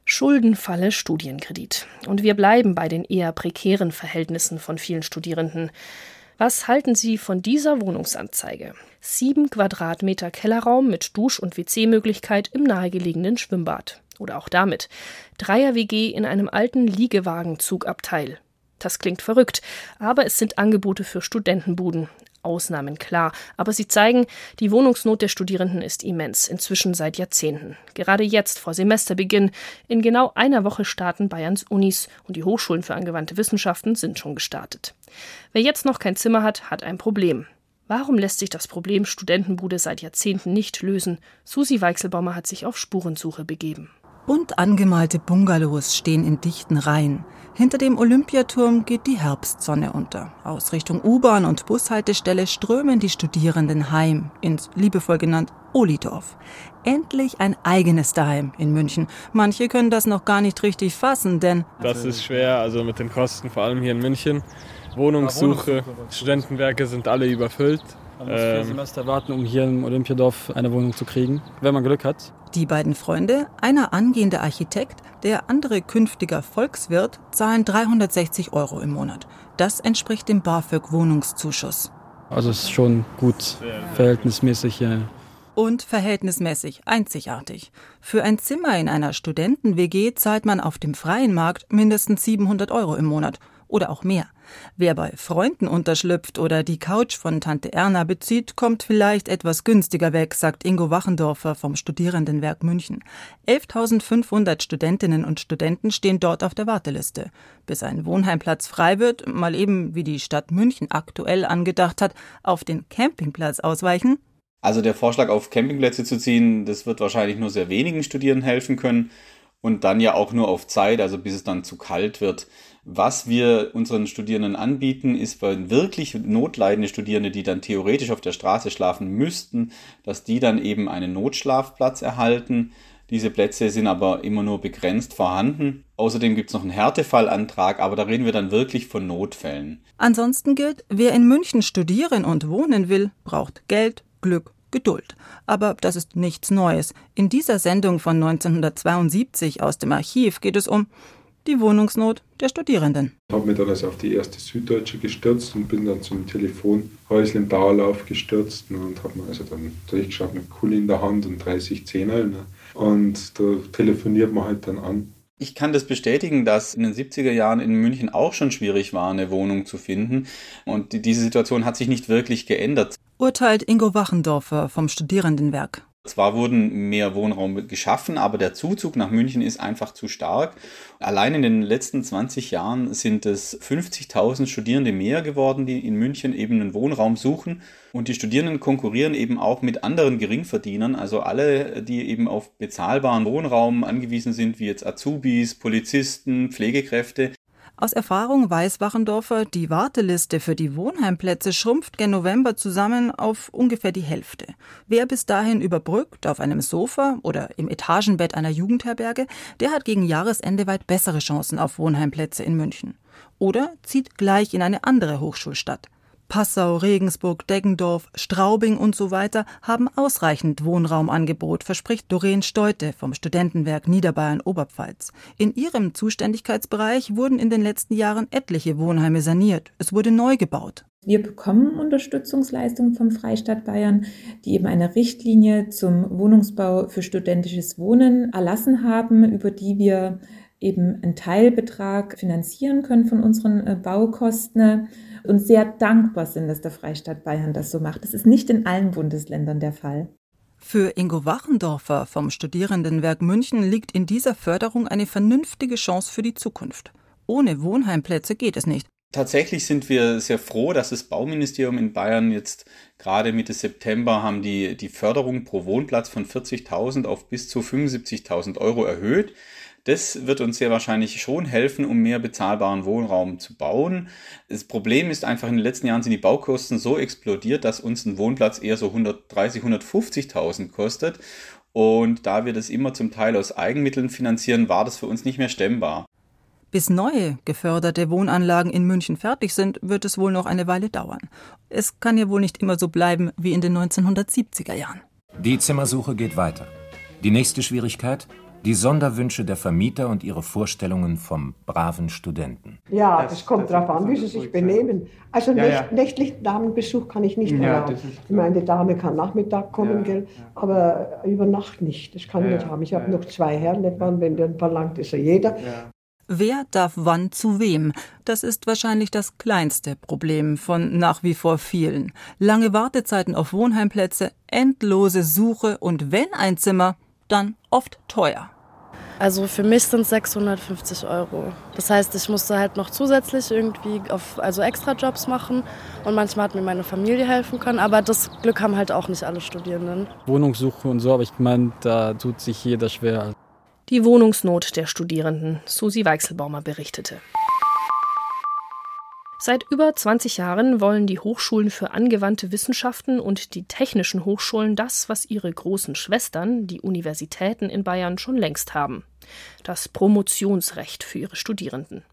Schuldenfalle 0.04 0.90
Studienkredit. 0.90 1.86
Und 2.06 2.22
wir 2.22 2.34
bleiben 2.34 2.74
bei 2.74 2.88
den 2.88 3.04
eher 3.04 3.32
prekären 3.32 3.92
Verhältnissen 3.92 4.58
von 4.58 4.78
vielen 4.78 5.02
Studierenden. 5.02 5.70
Was 6.38 6.66
halten 6.66 6.94
Sie 6.96 7.18
von 7.18 7.40
dieser 7.40 7.80
Wohnungsanzeige? 7.80 8.74
Sieben 9.00 9.48
Quadratmeter 9.48 10.30
Kellerraum 10.30 10.88
mit 10.88 11.16
Dusch- 11.16 11.38
und 11.38 11.56
WC-Möglichkeit 11.56 12.50
im 12.52 12.64
nahegelegenen 12.64 13.38
Schwimmbad. 13.38 14.02
Oder 14.18 14.38
auch 14.38 14.48
damit. 14.48 14.88
Dreier-WG 15.38 16.08
in 16.10 16.24
einem 16.24 16.48
alten 16.48 16.86
Liegewagenzugabteil. 16.86 18.38
Das 18.82 18.98
klingt 18.98 19.22
verrückt, 19.22 19.62
aber 20.00 20.26
es 20.26 20.38
sind 20.38 20.58
Angebote 20.58 21.04
für 21.04 21.22
Studentenbuden. 21.22 22.08
Ausnahmen 22.42 22.98
klar, 22.98 23.30
aber 23.56 23.72
sie 23.72 23.86
zeigen, 23.86 24.26
die 24.58 24.72
Wohnungsnot 24.72 25.22
der 25.22 25.28
Studierenden 25.28 25.80
ist 25.80 26.02
immens, 26.02 26.48
inzwischen 26.48 26.92
seit 26.92 27.16
Jahrzehnten. 27.16 27.76
Gerade 27.94 28.24
jetzt, 28.24 28.58
vor 28.58 28.74
Semesterbeginn, 28.74 29.52
in 29.86 30.02
genau 30.02 30.32
einer 30.34 30.64
Woche 30.64 30.84
starten 30.84 31.28
Bayerns 31.28 31.62
Unis 31.62 32.08
und 32.24 32.34
die 32.34 32.42
Hochschulen 32.42 32.82
für 32.82 32.96
angewandte 32.96 33.36
Wissenschaften 33.36 33.94
sind 33.94 34.18
schon 34.18 34.34
gestartet. 34.34 34.94
Wer 35.52 35.62
jetzt 35.62 35.84
noch 35.84 36.00
kein 36.00 36.16
Zimmer 36.16 36.42
hat, 36.42 36.68
hat 36.68 36.82
ein 36.82 36.98
Problem. 36.98 37.46
Warum 37.86 38.18
lässt 38.18 38.40
sich 38.40 38.50
das 38.50 38.66
Problem 38.66 39.04
Studentenbude 39.04 39.78
seit 39.78 40.02
Jahrzehnten 40.02 40.52
nicht 40.52 40.82
lösen? 40.82 41.18
Susi 41.44 41.80
Weichselbaumer 41.80 42.34
hat 42.34 42.48
sich 42.48 42.66
auf 42.66 42.76
Spurensuche 42.76 43.44
begeben. 43.44 43.90
Bunt 44.24 44.56
angemalte 44.56 45.18
Bungalows 45.18 45.96
stehen 45.96 46.24
in 46.24 46.40
dichten 46.40 46.76
Reihen. 46.76 47.24
Hinter 47.54 47.76
dem 47.76 47.98
Olympiaturm 47.98 48.84
geht 48.84 49.08
die 49.08 49.18
Herbstsonne 49.18 49.92
unter. 49.92 50.32
Aus 50.44 50.72
Richtung 50.72 51.02
U-Bahn 51.02 51.44
und 51.44 51.66
Bushaltestelle 51.66 52.46
strömen 52.46 53.00
die 53.00 53.08
Studierenden 53.08 53.90
heim 53.90 54.30
ins 54.40 54.70
liebevoll 54.76 55.18
genannt 55.18 55.52
Olidorf. 55.72 56.36
Endlich 56.84 57.40
ein 57.40 57.56
eigenes 57.64 58.12
Daheim 58.12 58.52
in 58.58 58.72
München. 58.72 59.08
Manche 59.32 59.66
können 59.66 59.90
das 59.90 60.06
noch 60.06 60.24
gar 60.24 60.40
nicht 60.40 60.62
richtig 60.62 60.94
fassen, 60.94 61.40
denn 61.40 61.64
das 61.80 62.04
ist 62.04 62.22
schwer, 62.22 62.58
also 62.58 62.84
mit 62.84 63.00
den 63.00 63.10
Kosten, 63.10 63.50
vor 63.50 63.64
allem 63.64 63.82
hier 63.82 63.92
in 63.92 63.98
München. 63.98 64.42
Wohnungssuche, 64.94 65.82
Studentenwerke 66.10 66.86
sind 66.86 67.08
alle 67.08 67.26
überfüllt. 67.26 67.82
Man 68.22 68.30
muss 68.30 68.40
vier 68.40 68.54
ähm, 68.58 68.64
Semester 68.64 69.06
warten, 69.06 69.32
um 69.32 69.44
hier 69.44 69.64
im 69.64 69.82
Olympiadorf 69.82 70.52
eine 70.54 70.70
Wohnung 70.70 70.92
zu 70.92 71.04
kriegen, 71.04 71.42
wenn 71.60 71.74
man 71.74 71.82
Glück 71.82 72.04
hat. 72.04 72.32
Die 72.54 72.66
beiden 72.66 72.94
Freunde, 72.94 73.48
einer 73.60 73.92
angehender 73.92 74.42
Architekt, 74.42 75.00
der 75.24 75.50
andere 75.50 75.82
künftiger 75.82 76.42
Volkswirt, 76.42 77.18
zahlen 77.32 77.64
360 77.64 78.52
Euro 78.52 78.80
im 78.80 78.90
Monat. 78.90 79.26
Das 79.56 79.80
entspricht 79.80 80.28
dem 80.28 80.40
BAföG-Wohnungszuschuss. 80.40 81.90
Also 82.30 82.50
es 82.50 82.64
ist 82.64 82.70
schon 82.70 83.04
gut, 83.18 83.56
verhältnismäßig 83.94 84.76
hier. 84.76 85.08
Und 85.56 85.82
verhältnismäßig 85.82 86.82
einzigartig. 86.86 87.72
Für 88.00 88.22
ein 88.22 88.38
Zimmer 88.38 88.78
in 88.78 88.88
einer 88.88 89.12
Studenten-WG 89.12 90.14
zahlt 90.14 90.46
man 90.46 90.60
auf 90.60 90.78
dem 90.78 90.94
freien 90.94 91.34
Markt 91.34 91.72
mindestens 91.72 92.24
700 92.24 92.70
Euro 92.70 92.94
im 92.94 93.04
Monat 93.04 93.40
oder 93.72 93.90
auch 93.90 94.04
mehr. 94.04 94.26
Wer 94.76 94.94
bei 94.94 95.12
Freunden 95.16 95.66
unterschlüpft 95.66 96.38
oder 96.38 96.62
die 96.62 96.78
Couch 96.78 97.16
von 97.16 97.40
Tante 97.40 97.72
Erna 97.72 98.04
bezieht, 98.04 98.54
kommt 98.54 98.82
vielleicht 98.82 99.28
etwas 99.28 99.64
günstiger 99.64 100.12
weg, 100.12 100.34
sagt 100.34 100.64
Ingo 100.64 100.90
Wachendorfer 100.90 101.54
vom 101.54 101.74
Studierendenwerk 101.74 102.62
München. 102.62 103.02
11.500 103.48 104.62
Studentinnen 104.62 105.24
und 105.24 105.40
Studenten 105.40 105.90
stehen 105.90 106.20
dort 106.20 106.44
auf 106.44 106.54
der 106.54 106.66
Warteliste. 106.66 107.30
Bis 107.66 107.82
ein 107.82 108.04
Wohnheimplatz 108.04 108.66
frei 108.66 108.98
wird, 108.98 109.26
mal 109.26 109.54
eben, 109.54 109.94
wie 109.94 110.04
die 110.04 110.20
Stadt 110.20 110.50
München 110.50 110.90
aktuell 110.90 111.44
angedacht 111.44 112.02
hat, 112.02 112.14
auf 112.42 112.64
den 112.64 112.88
Campingplatz 112.88 113.60
ausweichen, 113.60 114.18
also 114.64 114.80
der 114.80 114.94
Vorschlag 114.94 115.28
auf 115.28 115.50
Campingplätze 115.50 116.04
zu 116.04 116.18
ziehen, 116.18 116.64
das 116.66 116.86
wird 116.86 117.00
wahrscheinlich 117.00 117.36
nur 117.36 117.50
sehr 117.50 117.68
wenigen 117.68 118.04
Studierenden 118.04 118.44
helfen 118.44 118.76
können 118.76 119.10
und 119.62 119.84
dann 119.84 120.00
ja 120.00 120.12
auch 120.12 120.32
nur 120.32 120.48
auf 120.48 120.66
Zeit, 120.66 121.00
also 121.00 121.16
bis 121.16 121.32
es 121.32 121.44
dann 121.44 121.64
zu 121.64 121.78
kalt 121.78 122.20
wird. 122.20 122.48
Was 122.84 123.28
wir 123.28 123.70
unseren 123.74 124.08
Studierenden 124.08 124.56
anbieten, 124.56 125.14
ist 125.14 125.40
bei 125.40 125.70
wirklich 125.70 126.14
notleidende 126.14 126.88
Studierende, 126.88 127.30
die 127.30 127.44
dann 127.44 127.62
theoretisch 127.62 128.10
auf 128.10 128.20
der 128.20 128.32
Straße 128.32 128.72
schlafen 128.72 129.08
müssten, 129.08 129.70
dass 130.02 130.24
die 130.24 130.40
dann 130.40 130.62
eben 130.62 130.88
einen 130.88 131.12
Notschlafplatz 131.12 132.02
erhalten. 132.02 132.72
Diese 133.08 133.30
Plätze 133.30 133.70
sind 133.70 133.86
aber 133.86 134.24
immer 134.24 134.42
nur 134.42 134.60
begrenzt 134.60 135.14
vorhanden. 135.14 135.84
Außerdem 135.96 136.34
gibt 136.34 136.50
es 136.50 136.54
noch 136.54 136.62
einen 136.62 136.70
Härtefallantrag, 136.70 137.78
aber 137.78 137.94
da 137.94 138.02
reden 138.04 138.24
wir 138.24 138.32
dann 138.32 138.50
wirklich 138.50 138.88
von 138.88 139.06
Notfällen. 139.06 139.84
Ansonsten 139.96 140.56
gilt, 140.56 140.84
wer 140.88 141.12
in 141.12 141.28
München 141.28 141.62
studieren 141.62 142.24
und 142.24 142.48
wohnen 142.48 142.88
will, 142.88 143.12
braucht 143.22 143.68
Geld, 143.68 144.02
Glück, 144.22 144.54
Geduld. 144.72 145.14
Aber 145.46 145.76
das 145.80 145.94
ist 145.94 146.16
nichts 146.16 146.50
Neues. 146.50 146.94
In 147.14 147.28
dieser 147.28 147.60
Sendung 147.60 148.00
von 148.00 148.16
1972 148.16 149.62
aus 149.62 149.78
dem 149.78 149.92
Archiv 149.92 150.40
geht 150.40 150.56
es 150.56 150.66
um 150.66 150.88
die 151.46 151.60
Wohnungsnot 151.60 152.22
der 152.40 152.48
Studierenden. 152.48 153.12
Ich 153.28 153.34
habe 153.34 153.46
mich 153.46 153.56
dann 153.56 153.68
also 153.68 153.88
auf 153.88 153.96
die 153.96 154.14
erste 154.14 154.38
Süddeutsche 154.38 154.98
gestürzt 154.98 155.54
und 155.54 155.68
bin 155.68 155.84
dann 155.84 156.02
zum 156.02 156.26
Telefonhäusl 156.26 157.36
im 157.36 157.48
Dauerlauf 157.48 158.06
gestürzt 158.06 158.66
und 158.70 159.02
habe 159.02 159.18
mir 159.18 159.28
also 159.28 159.44
dann 159.44 159.72
durchgeschaut 159.88 160.34
mit 160.34 160.48
Kuli 160.50 160.78
in 160.78 160.86
der 160.86 161.02
Hand 161.02 161.26
und 161.26 161.38
30 161.38 161.86
Zehner. 161.86 162.24
Ne? 162.24 162.46
Und 162.74 163.38
da 163.38 163.56
telefoniert 163.72 164.32
man 164.32 164.44
halt 164.44 164.66
dann 164.66 164.78
an. 164.78 165.12
Ich 165.38 165.56
kann 165.56 165.72
das 165.72 165.84
bestätigen, 165.84 166.44
dass 166.44 166.74
in 166.74 166.84
den 166.84 166.94
70er 166.94 167.32
Jahren 167.32 167.58
in 167.58 167.74
München 167.74 168.08
auch 168.08 168.32
schon 168.32 168.52
schwierig 168.52 168.92
war, 168.92 169.10
eine 169.10 169.30
Wohnung 169.30 169.66
zu 169.66 169.76
finden. 169.76 170.28
Und 170.64 171.04
diese 171.04 171.20
Situation 171.20 171.64
hat 171.64 171.76
sich 171.76 171.88
nicht 171.88 172.08
wirklich 172.08 172.46
geändert. 172.46 172.94
Urteilt 173.22 173.62
Ingo 173.68 173.94
Wachendorfer 173.94 174.68
vom 174.68 174.88
Studierendenwerk. 174.88 175.86
Zwar 176.04 176.34
wurden 176.34 176.88
mehr 176.88 177.14
Wohnraum 177.14 177.68
geschaffen, 177.68 178.18
aber 178.18 178.36
der 178.36 178.52
Zuzug 178.52 178.96
nach 178.96 179.12
München 179.12 179.42
ist 179.42 179.60
einfach 179.60 179.94
zu 179.94 180.08
stark. 180.08 180.56
Allein 180.98 181.36
in 181.36 181.42
den 181.42 181.62
letzten 181.62 182.02
20 182.02 182.50
Jahren 182.50 182.92
sind 182.94 183.24
es 183.24 183.56
50.000 183.60 184.48
Studierende 184.48 184.90
mehr 184.90 185.22
geworden, 185.22 185.66
die 185.66 185.86
in 185.86 185.94
München 185.94 186.34
eben 186.34 186.60
einen 186.60 186.74
Wohnraum 186.74 187.16
suchen. 187.16 187.62
Und 187.92 188.08
die 188.08 188.14
Studierenden 188.14 188.58
konkurrieren 188.58 189.14
eben 189.14 189.38
auch 189.38 189.62
mit 189.62 189.84
anderen 189.84 190.18
Geringverdienern, 190.18 190.96
also 190.96 191.20
alle, 191.20 191.80
die 191.80 192.08
eben 192.08 192.26
auf 192.26 192.50
bezahlbaren 192.58 193.24
Wohnraum 193.24 193.84
angewiesen 193.84 194.32
sind, 194.32 194.58
wie 194.58 194.66
jetzt 194.66 194.84
Azubis, 194.84 195.54
Polizisten, 195.54 196.50
Pflegekräfte. 196.50 197.30
Aus 197.82 197.92
Erfahrung 197.92 198.48
weiß 198.48 198.80
Wachendorfer, 198.80 199.44
die 199.44 199.68
Warteliste 199.68 200.38
für 200.38 200.54
die 200.54 200.76
Wohnheimplätze 200.76 201.52
schrumpft 201.52 201.98
gen 201.98 202.12
November 202.12 202.56
zusammen 202.56 203.10
auf 203.10 203.48
ungefähr 203.48 203.90
die 203.90 204.02
Hälfte. 204.02 204.46
Wer 204.86 205.04
bis 205.04 205.26
dahin 205.26 205.60
überbrückt 205.60 206.28
auf 206.28 206.38
einem 206.38 206.60
Sofa 206.60 207.18
oder 207.22 207.48
im 207.58 207.68
Etagenbett 207.68 208.36
einer 208.36 208.50
Jugendherberge, 208.50 209.26
der 209.58 209.72
hat 209.72 209.84
gegen 209.84 210.04
Jahresende 210.04 210.68
weit 210.68 210.86
bessere 210.86 211.18
Chancen 211.18 211.58
auf 211.58 211.80
Wohnheimplätze 211.80 212.44
in 212.44 212.54
München. 212.54 212.96
Oder 213.40 213.72
zieht 213.82 214.16
gleich 214.16 214.54
in 214.54 214.62
eine 214.62 214.84
andere 214.84 215.18
Hochschulstadt. 215.18 215.88
Passau, 216.32 216.78
Regensburg, 216.78 217.46
Deggendorf, 217.46 218.08
Straubing 218.14 218.78
und 218.78 218.96
so 218.96 219.10
weiter 219.10 219.44
haben 219.60 219.88
ausreichend 219.96 220.64
Wohnraumangebot, 220.64 221.62
verspricht 221.62 222.10
Doreen 222.10 222.40
Steute 222.40 222.94
vom 222.94 223.12
Studentenwerk 223.12 223.86
Niederbayern 223.86 224.40
Oberpfalz. 224.40 225.12
In 225.36 225.54
ihrem 225.54 225.92
Zuständigkeitsbereich 225.92 227.16
wurden 227.16 227.38
in 227.38 227.50
den 227.50 227.60
letzten 227.60 227.92
Jahren 227.92 228.28
etliche 228.30 228.78
Wohnheime 228.78 229.20
saniert. 229.20 229.72
Es 229.76 229.92
wurde 229.92 230.10
neu 230.10 230.38
gebaut. 230.38 230.86
Wir 231.04 231.22
bekommen 231.22 231.78
Unterstützungsleistungen 231.78 232.94
vom 232.94 233.10
Freistaat 233.10 233.66
Bayern, 233.66 234.06
die 234.46 234.54
eben 234.54 234.64
eine 234.64 234.94
Richtlinie 234.94 235.68
zum 235.68 236.18
Wohnungsbau 236.18 236.88
für 236.88 237.02
studentisches 237.02 237.78
Wohnen 237.78 238.32
erlassen 238.32 238.84
haben, 238.84 239.30
über 239.30 239.50
die 239.50 239.76
wir 239.76 240.18
eben 240.60 241.02
einen 241.02 241.16
Teilbetrag 241.16 242.18
finanzieren 242.18 242.82
können 242.82 243.04
von 243.04 243.22
unseren 243.22 243.66
äh, 243.66 243.74
Baukosten 243.74 244.88
und 245.24 245.38
sehr 245.38 245.64
dankbar 245.64 246.26
sind, 246.26 246.48
dass 246.48 246.60
der 246.60 246.70
Freistaat 246.70 247.24
Bayern 247.24 247.52
das 247.52 247.70
so 247.70 247.80
macht. 247.80 248.04
Das 248.04 248.14
ist 248.14 248.26
nicht 248.26 248.50
in 248.50 248.66
allen 248.66 248.90
Bundesländern 248.92 249.60
der 249.60 249.72
Fall. 249.72 250.08
Für 250.56 250.96
Ingo 250.96 251.24
Wachendorfer 251.24 252.06
vom 252.06 252.30
Studierendenwerk 252.30 253.20
München 253.20 253.62
liegt 253.62 253.92
in 253.92 254.06
dieser 254.06 254.34
Förderung 254.34 254.86
eine 254.86 255.06
vernünftige 255.06 255.74
Chance 255.74 256.12
für 256.12 256.22
die 256.22 256.34
Zukunft. 256.34 256.92
Ohne 257.26 257.62
Wohnheimplätze 257.62 258.36
geht 258.36 258.56
es 258.56 258.66
nicht. 258.66 258.86
Tatsächlich 259.12 259.66
sind 259.66 259.90
wir 259.90 260.20
sehr 260.20 260.38
froh, 260.38 260.72
dass 260.72 260.88
das 260.88 261.04
Bauministerium 261.04 261.76
in 261.76 261.92
Bayern 261.92 262.32
jetzt 262.32 262.64
gerade 262.96 263.34
Mitte 263.34 263.52
September 263.52 264.22
haben 264.22 264.40
die, 264.40 264.74
die 264.74 264.88
Förderung 264.88 265.44
pro 265.44 265.66
Wohnplatz 265.66 266.08
von 266.08 266.24
40.000 266.24 267.04
auf 267.04 267.28
bis 267.28 267.50
zu 267.50 267.60
75.000 267.60 268.56
Euro 268.56 268.84
erhöht. 268.84 269.34
Das 269.84 270.26
wird 270.26 270.40
uns 270.40 270.58
sehr 270.58 270.70
wahrscheinlich 270.70 271.20
schon 271.20 271.44
helfen, 271.44 271.84
um 271.84 271.98
mehr 271.98 272.20
bezahlbaren 272.20 272.84
Wohnraum 272.84 273.40
zu 273.40 273.56
bauen. 273.56 274.08
Das 274.48 274.62
Problem 274.62 275.10
ist 275.10 275.24
einfach, 275.24 275.48
in 275.48 275.56
den 275.56 275.62
letzten 275.64 275.88
Jahren 275.88 276.04
sind 276.04 276.12
die 276.12 276.18
Baukosten 276.18 276.78
so 276.78 276.98
explodiert, 276.98 277.64
dass 277.64 277.80
uns 277.80 278.06
ein 278.06 278.16
Wohnplatz 278.16 278.62
eher 278.62 278.76
so 278.76 278.88
130, 278.88 279.64
150.000 279.64 280.70
kostet. 280.70 281.18
Und 281.72 282.26
da 282.26 282.44
wir 282.44 282.52
das 282.52 282.70
immer 282.70 282.94
zum 282.94 283.10
Teil 283.10 283.36
aus 283.36 283.56
Eigenmitteln 283.56 284.08
finanzieren, 284.08 284.68
war 284.68 284.84
das 284.84 284.98
für 284.98 285.06
uns 285.06 285.24
nicht 285.24 285.38
mehr 285.38 285.48
stemmbar. 285.48 286.06
Bis 286.70 286.88
neue 286.88 287.38
geförderte 287.44 288.08
Wohnanlagen 288.08 288.72
in 288.72 288.84
München 288.84 289.16
fertig 289.16 289.52
sind, 289.52 289.80
wird 289.82 290.04
es 290.04 290.16
wohl 290.16 290.30
noch 290.30 290.46
eine 290.46 290.68
Weile 290.68 290.90
dauern. 290.90 291.28
Es 291.68 291.98
kann 291.98 292.16
ja 292.16 292.28
wohl 292.28 292.40
nicht 292.40 292.58
immer 292.58 292.78
so 292.78 292.86
bleiben 292.86 293.32
wie 293.36 293.52
in 293.52 293.60
den 293.60 293.76
1970er 293.76 294.74
Jahren. 294.74 295.00
Die 295.38 295.58
Zimmersuche 295.58 296.14
geht 296.14 296.36
weiter. 296.36 296.68
Die 297.24 297.30
nächste 297.30 297.62
Schwierigkeit? 297.62 298.28
Die 298.64 298.74
Sonderwünsche 298.74 299.44
der 299.44 299.56
Vermieter 299.56 300.08
und 300.08 300.22
ihre 300.22 300.42
Vorstellungen 300.42 301.16
vom 301.16 301.54
braven 301.66 302.08
Studenten. 302.08 302.78
Ja, 302.90 303.22
das, 303.22 303.32
das 303.32 303.46
kommt 303.46 303.70
darauf 303.70 303.90
an, 303.90 304.08
wie 304.08 304.16
sie 304.16 304.28
sich 304.28 304.52
benehmen. 304.52 305.08
Also 305.32 305.50
ja, 305.52 305.66
ja. 305.66 305.84
nächtlichen 305.90 306.44
Damenbesuch 306.44 307.08
kann 307.08 307.24
ich 307.24 307.36
nicht 307.36 307.52
ja, 307.52 307.62
erlauben. 307.62 307.96
Ich 308.24 308.30
meine, 308.30 308.60
die 308.60 308.64
Dame 308.64 308.96
kann 308.96 309.16
Nachmittag 309.16 309.72
kommen, 309.72 310.04
gell, 310.04 310.28
aber 310.54 311.22
über 311.24 311.44
Nacht 311.44 311.82
nicht. 311.82 312.14
Das 312.14 312.28
kann 312.28 312.44
ich 312.44 312.52
nicht 312.52 312.66
haben. 312.66 312.82
Ich 312.82 312.94
habe 312.94 313.10
noch 313.10 313.24
zwei 313.24 313.56
Herren, 313.56 313.82
wenn 314.20 314.36
der 314.36 314.54
verlangt, 314.54 314.98
ist 314.98 315.10
ja 315.10 315.18
jeder. 315.18 315.56
Wer 316.28 316.64
darf 316.70 316.92
wann 316.94 317.32
zu 317.32 317.58
wem? 317.58 317.92
Das 318.24 318.42
ist 318.44 318.66
wahrscheinlich 318.66 319.10
das 319.10 319.38
kleinste 319.38 319.96
Problem 319.96 320.56
von 320.56 320.96
nach 320.96 321.22
wie 321.22 321.34
vor 321.34 321.58
vielen. 321.58 322.12
Lange 322.38 322.72
Wartezeiten 322.72 323.34
auf 323.34 323.52
Wohnheimplätze, 323.52 324.30
endlose 324.46 325.24
Suche 325.24 325.78
und 325.78 326.12
wenn 326.12 326.32
ein 326.32 326.56
Zimmer, 326.56 326.96
dann 327.32 327.56
oft 327.70 327.98
teuer. 328.08 328.50
Also 329.18 329.46
für 329.46 329.62
mich 329.62 329.84
sind 329.84 330.00
es 330.00 330.08
650 330.08 331.06
Euro. 331.06 331.52
Das 331.76 331.90
heißt, 331.90 332.14
ich 332.14 332.28
musste 332.28 332.58
halt 332.58 332.76
noch 332.76 332.90
zusätzlich 332.90 333.50
irgendwie 333.50 334.00
auf, 334.10 334.38
also 334.40 334.62
extra 334.62 334.92
Jobs 334.92 335.28
machen 335.28 335.62
und 336.04 336.14
manchmal 336.14 336.46
hat 336.46 336.54
mir 336.54 336.62
meine 336.62 336.82
Familie 336.82 337.26
helfen 337.26 337.60
können, 337.60 337.78
aber 337.78 338.02
das 338.02 338.30
Glück 338.42 338.60
haben 338.60 338.76
halt 338.76 338.90
auch 338.90 339.08
nicht 339.08 339.22
alle 339.22 339.40
Studierenden. 339.40 340.08
Wohnungssuche 340.26 340.88
und 340.88 341.00
so, 341.00 341.14
aber 341.14 341.22
ich 341.22 341.38
meine, 341.38 341.72
da 341.82 342.14
tut 342.14 342.40
sich 342.40 342.64
jeder 342.64 342.88
schwer. 342.88 343.32
Die 343.90 344.04
Wohnungsnot 344.04 344.76
der 344.76 344.86
Studierenden, 344.86 345.60
Susi 345.66 346.04
Weichselbaumer 346.04 346.60
berichtete. 346.60 347.18
Seit 349.44 349.64
über 349.72 349.92
20 349.92 350.36
Jahren 350.36 350.80
wollen 350.80 351.08
die 351.08 351.18
Hochschulen 351.18 351.72
für 351.72 351.90
angewandte 351.90 352.52
Wissenschaften 352.52 353.18
und 353.18 353.56
die 353.56 353.64
technischen 353.64 354.24
Hochschulen 354.24 354.76
das, 354.76 355.08
was 355.08 355.24
ihre 355.24 355.52
großen 355.52 355.96
Schwestern, 355.96 356.68
die 356.68 356.80
Universitäten 356.80 357.68
in 357.68 357.82
Bayern, 357.82 358.18
schon 358.18 358.36
längst 358.36 358.72
haben. 358.72 359.02
Das 359.64 359.88
Promotionsrecht 359.88 361.02
für 361.02 361.18
ihre 361.18 361.34
Studierenden. 361.34 362.04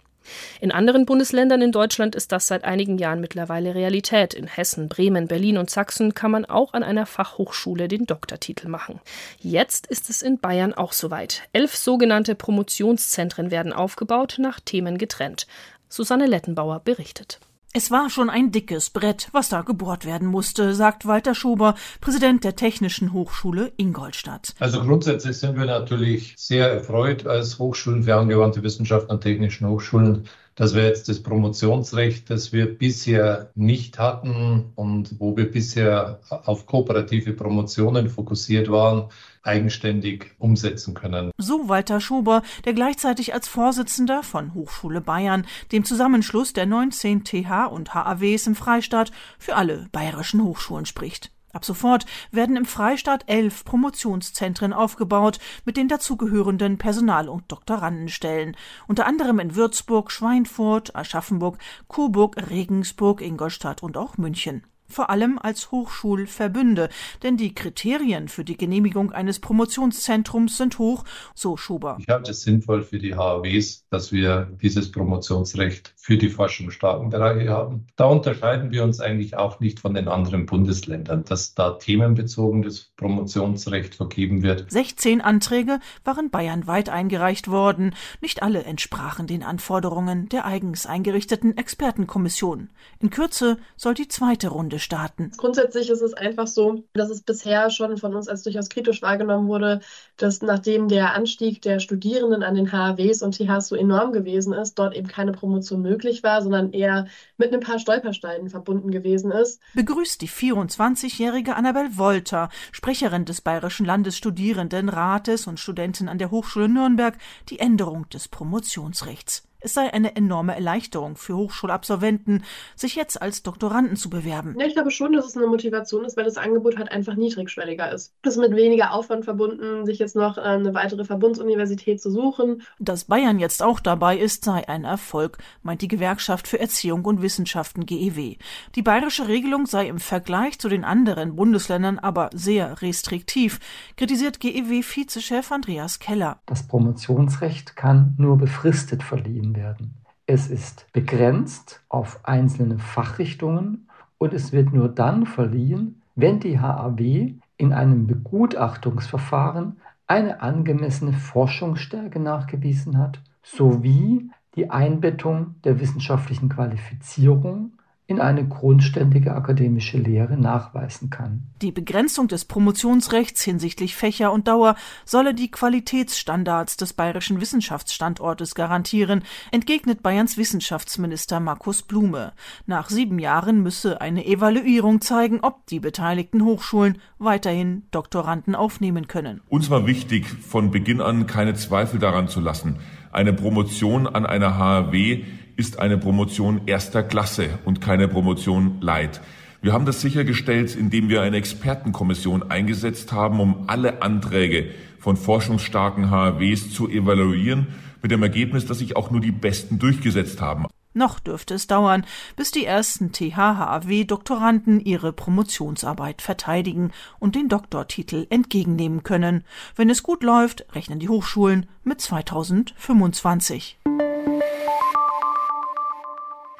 In 0.59 0.71
anderen 0.71 1.05
Bundesländern 1.05 1.61
in 1.61 1.71
Deutschland 1.71 2.15
ist 2.15 2.31
das 2.31 2.47
seit 2.47 2.63
einigen 2.63 2.97
Jahren 2.97 3.21
mittlerweile 3.21 3.75
Realität. 3.75 4.33
In 4.33 4.47
Hessen, 4.47 4.89
Bremen, 4.89 5.27
Berlin 5.27 5.59
und 5.59 5.69
Sachsen 5.69 6.15
kann 6.15 6.31
man 6.31 6.45
auch 6.45 6.73
an 6.73 6.83
einer 6.83 7.05
Fachhochschule 7.05 7.87
den 7.87 8.05
Doktortitel 8.05 8.67
machen. 8.67 8.99
Jetzt 9.39 9.85
ist 9.87 10.09
es 10.09 10.23
in 10.23 10.39
Bayern 10.39 10.73
auch 10.73 10.93
soweit. 10.93 11.43
Elf 11.53 11.75
sogenannte 11.75 12.33
Promotionszentren 12.33 13.51
werden 13.51 13.71
aufgebaut, 13.71 14.37
nach 14.39 14.59
Themen 14.59 14.97
getrennt. 14.97 15.45
Susanne 15.89 16.27
Lettenbauer 16.27 16.79
berichtet. 16.79 17.39
Es 17.71 17.91
war 17.91 18.09
schon 18.09 18.31
ein 18.31 18.51
dickes 18.51 18.89
Brett, 18.89 19.29
was 19.31 19.49
da 19.49 19.61
gebohrt 19.61 20.03
werden 20.03 20.27
musste, 20.27 20.73
sagt 20.73 21.05
Walter 21.05 21.35
Schober, 21.35 21.75
Präsident 22.01 22.43
der 22.43 22.55
Technischen 22.55 23.13
Hochschule 23.13 23.71
Ingolstadt. 23.77 24.55
Also 24.59 24.81
grundsätzlich 24.81 25.37
sind 25.37 25.55
wir 25.55 25.65
natürlich 25.65 26.33
sehr 26.35 26.71
erfreut 26.71 27.27
als 27.27 27.59
Hochschulen 27.59 28.03
für 28.03 28.15
angewandte 28.15 28.63
Wissenschaften 28.63 29.11
und 29.11 29.21
technischen 29.21 29.67
Hochschulen, 29.67 30.27
dass 30.55 30.73
wir 30.73 30.83
jetzt 30.83 31.09
das 31.09 31.21
Promotionsrecht, 31.21 32.29
das 32.31 32.51
wir 32.51 32.75
bisher 32.75 33.51
nicht 33.53 33.99
hatten 33.99 34.71
und 34.73 35.19
wo 35.19 35.37
wir 35.37 35.49
bisher 35.49 36.21
auf 36.29 36.65
kooperative 36.65 37.33
Promotionen 37.33 38.09
fokussiert 38.09 38.71
waren, 38.71 39.09
eigenständig 39.43 40.31
umsetzen 40.37 40.93
können. 40.93 41.31
So 41.37 41.69
Walter 41.69 42.01
Schober, 42.01 42.41
der 42.65 42.73
gleichzeitig 42.73 43.33
als 43.33 43.47
Vorsitzender 43.47 44.23
von 44.23 44.53
Hochschule 44.53 45.01
Bayern, 45.01 45.45
dem 45.71 45.85
Zusammenschluss 45.85 46.53
der 46.53 46.65
19 46.65 47.23
TH 47.23 47.65
und 47.65 47.93
HAWs 47.93 48.47
im 48.47 48.55
Freistaat, 48.55 49.11
für 49.37 49.55
alle 49.55 49.87
bayerischen 49.91 50.43
Hochschulen 50.43 50.85
spricht. 50.85 51.31
Ab 51.51 51.65
sofort 51.65 52.05
werden 52.31 52.55
im 52.55 52.65
Freistaat 52.65 53.23
elf 53.25 53.65
Promotionszentren 53.65 54.71
aufgebaut 54.71 55.39
mit 55.65 55.77
den 55.77 55.87
dazugehörenden 55.87 56.77
Personal- 56.77 57.27
und 57.27 57.51
Doktorandenstellen, 57.51 58.55
unter 58.87 59.07
anderem 59.07 59.39
in 59.39 59.55
Würzburg, 59.55 60.11
Schweinfurt, 60.11 60.95
Aschaffenburg, 60.95 61.57
Coburg, 61.87 62.35
Regensburg, 62.51 63.21
Ingolstadt 63.21 63.81
und 63.81 63.97
auch 63.97 64.17
München 64.17 64.63
vor 64.89 65.09
allem 65.09 65.39
als 65.39 65.71
Hochschulverbünde, 65.71 66.89
denn 67.23 67.37
die 67.37 67.53
Kriterien 67.53 68.27
für 68.27 68.43
die 68.43 68.57
Genehmigung 68.57 69.11
eines 69.11 69.39
Promotionszentrums 69.39 70.57
sind 70.57 70.79
hoch, 70.79 71.05
so 71.35 71.57
Schuber. 71.57 71.97
Ich 71.99 72.07
halte 72.09 72.31
es 72.31 72.41
sinnvoll 72.41 72.83
für 72.83 72.99
die 72.99 73.15
HAWs, 73.15 73.85
dass 73.89 74.11
wir 74.11 74.49
dieses 74.61 74.91
Promotionsrecht 74.91 75.93
für 75.95 76.17
die 76.17 76.29
forschungsstarken 76.29 77.09
Bereiche 77.09 77.49
haben. 77.49 77.87
Da 77.95 78.05
unterscheiden 78.05 78.71
wir 78.71 78.83
uns 78.83 78.99
eigentlich 78.99 79.37
auch 79.37 79.59
nicht 79.59 79.79
von 79.79 79.93
den 79.93 80.07
anderen 80.07 80.45
Bundesländern, 80.45 81.23
dass 81.23 81.53
da 81.53 81.71
themenbezogen 81.71 82.63
das 82.63 82.91
Promotionsrecht 82.97 83.95
vergeben 83.95 84.41
wird. 84.41 84.71
16 84.71 85.21
Anträge 85.21 85.79
waren 86.03 86.29
bayernweit 86.29 86.89
eingereicht 86.89 87.49
worden. 87.49 87.95
Nicht 88.21 88.41
alle 88.41 88.63
entsprachen 88.63 89.27
den 89.27 89.43
Anforderungen 89.43 90.29
der 90.29 90.45
eigens 90.45 90.85
eingerichteten 90.85 91.57
Expertenkommission. 91.57 92.69
In 92.99 93.09
Kürze 93.09 93.57
soll 93.77 93.93
die 93.93 94.07
zweite 94.07 94.49
Runde 94.49 94.78
starten. 94.79 95.31
Grundsätzlich 95.37 95.89
ist 95.89 96.01
es 96.01 96.13
einfach 96.13 96.47
so, 96.47 96.83
dass 96.93 97.09
es 97.09 97.21
bisher 97.21 97.69
schon 97.69 97.97
von 97.97 98.15
uns 98.15 98.27
als 98.27 98.43
durchaus 98.43 98.69
kritisch 98.69 99.01
wahrgenommen 99.01 99.47
wurde, 99.47 99.81
dass 100.17 100.41
nachdem 100.41 100.87
der 100.87 101.13
Anstieg 101.13 101.61
der 101.61 101.79
Studierenden 101.79 102.43
an 102.43 102.55
den 102.55 102.71
HAWs 102.71 103.21
und 103.21 103.35
THs 103.35 103.67
so 103.67 103.75
enorm 103.75 104.11
gewesen 104.11 104.53
ist, 104.53 104.79
dort 104.79 104.95
eben 104.95 105.07
keine 105.07 105.31
Promotion 105.31 105.81
möglich 105.81 106.23
war, 106.23 106.41
sondern 106.41 106.71
eher 106.71 107.07
mit 107.37 107.53
ein 107.53 107.59
paar 107.59 107.79
Stolpersteinen 107.79 108.49
verbunden 108.49 108.91
gewesen 108.91 109.31
ist. 109.31 109.61
Begrüßt 109.75 110.21
die 110.21 110.29
24-jährige 110.29 111.55
Annabel 111.55 111.97
Wolter, 111.97 112.49
Sprecherin 112.71 113.25
des 113.25 113.41
Bayerischen 113.41 113.85
Landesstudierendenrates 113.85 115.47
und 115.47 115.59
Studentin 115.59 116.09
an 116.09 116.17
der 116.17 116.31
Hochschule 116.31 116.69
Nürnberg, 116.69 117.17
die 117.49 117.59
Änderung 117.59 118.07
des 118.09 118.27
Promotionsrechts. 118.27 119.48
Es 119.61 119.73
sei 119.73 119.93
eine 119.93 120.15
enorme 120.15 120.55
Erleichterung 120.55 121.15
für 121.15 121.35
Hochschulabsolventen, 121.35 122.43
sich 122.75 122.95
jetzt 122.95 123.21
als 123.21 123.43
Doktoranden 123.43 123.97
zu 123.97 124.09
bewerben. 124.09 124.55
Ja, 124.57 124.65
ich 124.65 124.73
glaube 124.73 124.91
schon, 124.91 125.13
dass 125.13 125.25
es 125.25 125.35
eine 125.35 125.47
Motivation 125.47 126.05
ist, 126.05 126.15
weil 126.15 126.23
das 126.23 126.37
Angebot 126.37 126.77
halt 126.77 126.91
einfach 126.91 127.15
niedrigschwelliger 127.15 127.91
ist. 127.91 128.13
Es 128.21 128.35
ist 128.35 128.39
mit 128.39 128.55
weniger 128.55 128.93
Aufwand 128.93 129.25
verbunden, 129.25 129.85
sich 129.85 129.99
jetzt 129.99 130.15
noch 130.15 130.37
äh, 130.37 130.41
eine 130.41 130.73
weitere 130.73 131.03
Verbundsuniversität 131.03 132.01
zu 132.01 132.09
suchen. 132.09 132.63
Dass 132.79 133.05
Bayern 133.05 133.39
jetzt 133.39 133.61
auch 133.61 133.79
dabei 133.79 134.17
ist, 134.17 134.45
sei 134.45 134.67
ein 134.67 134.85
Erfolg, 134.85 135.37
meint 135.61 135.81
die 135.81 135.87
Gewerkschaft 135.89 136.47
für 136.47 136.59
Erziehung 136.59 137.03
und 137.05 137.21
Wissenschaften 137.21 137.85
GEW. 137.85 138.35
Die 138.75 138.81
bayerische 138.81 139.27
Regelung 139.27 139.65
sei 139.65 139.87
im 139.87 139.99
Vergleich 139.99 140.59
zu 140.59 140.69
den 140.69 140.85
anderen 140.85 141.35
Bundesländern 141.35 141.99
aber 141.99 142.29
sehr 142.33 142.81
restriktiv, 142.81 143.59
kritisiert 143.97 144.39
GEW-Vizechef 144.39 145.51
Andreas 145.51 145.99
Keller. 145.99 146.39
Das 146.45 146.67
Promotionsrecht 146.67 147.75
kann 147.75 148.15
nur 148.17 148.37
befristet 148.37 149.03
verliehen 149.03 149.48
vergeben 149.49 149.55
werden. 149.55 149.93
Es 150.25 150.47
ist 150.47 150.85
begrenzt 150.93 151.81
auf 151.89 152.19
einzelne 152.23 152.77
Fachrichtungen 152.77 153.87
und 154.17 154.33
es 154.33 154.51
wird 154.51 154.73
nur 154.73 154.89
dann 154.89 155.25
verliehen, 155.25 156.01
wenn 156.15 156.39
die 156.39 156.59
HAW 156.59 157.33
in 157.57 157.73
einem 157.73 158.05
Begutachtungsverfahren 158.05 159.77
eine 160.07 160.41
angemessene 160.41 161.13
Forschungsstärke 161.13 162.19
nachgewiesen 162.19 162.97
hat, 162.97 163.21
sowie 163.43 164.29
die 164.55 164.69
Einbettung 164.69 165.55
der 165.63 165.79
wissenschaftlichen 165.79 166.49
Qualifizierung 166.49 167.73
in 168.09 168.19
eine 168.19 168.43
grundständige 168.43 169.35
akademische 169.35 169.99
Lehre 169.99 170.35
nachweisen 170.35 171.11
kann. 171.11 171.43
Die 171.61 171.71
Begrenzung 171.71 172.27
des 172.27 172.43
Promotionsrechts 172.43 173.43
hinsichtlich 173.43 173.95
Fächer 173.95 174.33
und 174.33 174.47
Dauer 174.47 174.75
solle 175.05 175.35
die 175.35 175.51
Qualitätsstandards 175.51 176.75
des 176.75 176.93
bayerischen 176.93 177.39
Wissenschaftsstandortes 177.39 178.55
garantieren, 178.55 179.21
entgegnet 179.51 180.01
Bayerns 180.01 180.37
Wissenschaftsminister 180.37 181.39
Markus 181.39 181.83
Blume. 181.83 182.33
Nach 182.65 182.89
sieben 182.89 183.19
Jahren 183.19 183.61
müsse 183.61 184.01
eine 184.01 184.25
Evaluierung 184.25 185.01
zeigen, 185.01 185.41
ob 185.43 185.67
die 185.67 185.79
beteiligten 185.79 186.43
Hochschulen 186.43 186.97
weiterhin 187.19 187.83
Doktoranden 187.91 188.55
aufnehmen 188.55 189.07
können. 189.07 189.41
Uns 189.49 189.69
war 189.69 189.85
wichtig, 189.85 190.25
von 190.27 190.71
Beginn 190.71 190.99
an 190.99 191.27
keine 191.27 191.53
Zweifel 191.53 191.99
daran 191.99 192.27
zu 192.27 192.39
lassen. 192.39 192.77
Eine 193.11 193.33
Promotion 193.33 194.07
an 194.07 194.25
einer 194.25 194.57
HAW 194.57 195.23
ist 195.59 195.77
eine 195.77 195.97
Promotion 195.97 196.61
erster 196.67 197.03
Klasse 197.03 197.59
und 197.65 197.81
keine 197.81 198.07
Promotion 198.07 198.77
Light. 198.79 199.19
Wir 199.61 199.73
haben 199.73 199.85
das 199.85 199.99
sichergestellt, 199.99 200.73
indem 200.73 201.09
wir 201.09 201.21
eine 201.21 201.35
Expertenkommission 201.35 202.49
eingesetzt 202.49 203.11
haben, 203.11 203.41
um 203.41 203.65
alle 203.67 204.01
Anträge 204.01 204.69
von 204.99 205.17
forschungsstarken 205.17 206.09
HAWs 206.09 206.73
zu 206.73 206.87
evaluieren, 206.87 207.67
mit 208.01 208.11
dem 208.11 208.23
Ergebnis, 208.23 208.65
dass 208.67 208.79
sich 208.79 208.95
auch 208.95 209.11
nur 209.11 209.19
die 209.19 209.33
Besten 209.33 209.79
durchgesetzt 209.79 210.39
haben. 210.39 210.65
Noch 210.93 211.19
dürfte 211.19 211.55
es 211.55 211.67
dauern, 211.67 212.05
bis 212.37 212.51
die 212.51 212.63
ersten 212.63 213.11
THHW-Doktoranden 213.11 214.79
ihre 214.79 215.11
Promotionsarbeit 215.11 216.21
verteidigen 216.21 216.91
und 217.19 217.35
den 217.35 217.49
Doktortitel 217.49 218.27
entgegennehmen 218.29 219.03
können. 219.03 219.43
Wenn 219.75 219.89
es 219.89 220.03
gut 220.03 220.23
läuft, 220.23 220.65
rechnen 220.73 220.99
die 220.99 221.09
Hochschulen 221.09 221.65
mit 221.83 221.99
2025. 221.99 223.77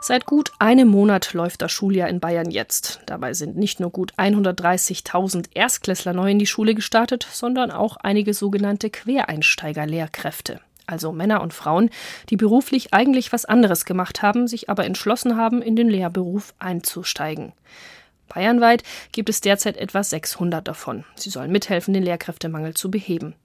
Seit 0.02 0.26
gut 0.26 0.54
einem 0.60 0.88
Monat 0.88 1.34
läuft 1.34 1.62
das 1.62 1.74
Schuljahr 1.74 2.08
in 2.08 2.22
Bayern 2.22 2.52
jetzt. 2.52 3.02
Dabei 3.06 3.34
sind 3.34 3.58
nicht 3.58 3.82
nur 3.82 3.92
gut 3.92 4.14
130.000 4.14 5.50
Erstklässler 5.54 6.14
neu 6.14 6.32
in 6.32 6.40
die 6.40 6.46
Schule 6.46 6.74
gestartet, 6.74 7.28
sondern 7.30 7.70
auch 7.70 7.98
einige 7.98 8.34
sogenannte 8.34 8.90
Quereinsteiger-Lehrkräfte. 8.90 10.62
Also 10.88 11.12
Männer 11.12 11.42
und 11.42 11.54
Frauen, 11.54 11.90
die 12.30 12.38
beruflich 12.38 12.94
eigentlich 12.94 13.34
was 13.34 13.46
anderes 13.46 13.86
gemacht 13.86 14.22
haben, 14.22 14.48
sich 14.48 14.70
aber 14.70 14.86
entschlossen 14.86 15.36
haben, 15.36 15.62
in 15.62 15.76
den 15.76 15.90
Lehrberuf 15.90 16.54
einzusteigen. 16.60 17.52
Bayernweit 18.30 18.84
gibt 19.12 19.30
es 19.30 19.42
derzeit 19.42 19.76
etwa 19.76 20.02
600 20.02 20.68
davon. 20.68 21.04
Sie 21.16 21.30
sollen 21.30 21.52
mithelfen, 21.52 21.94
den 21.94 22.04
Lehrkräftemangel 22.04 22.74
zu 22.74 22.90
beheben. 22.90 23.36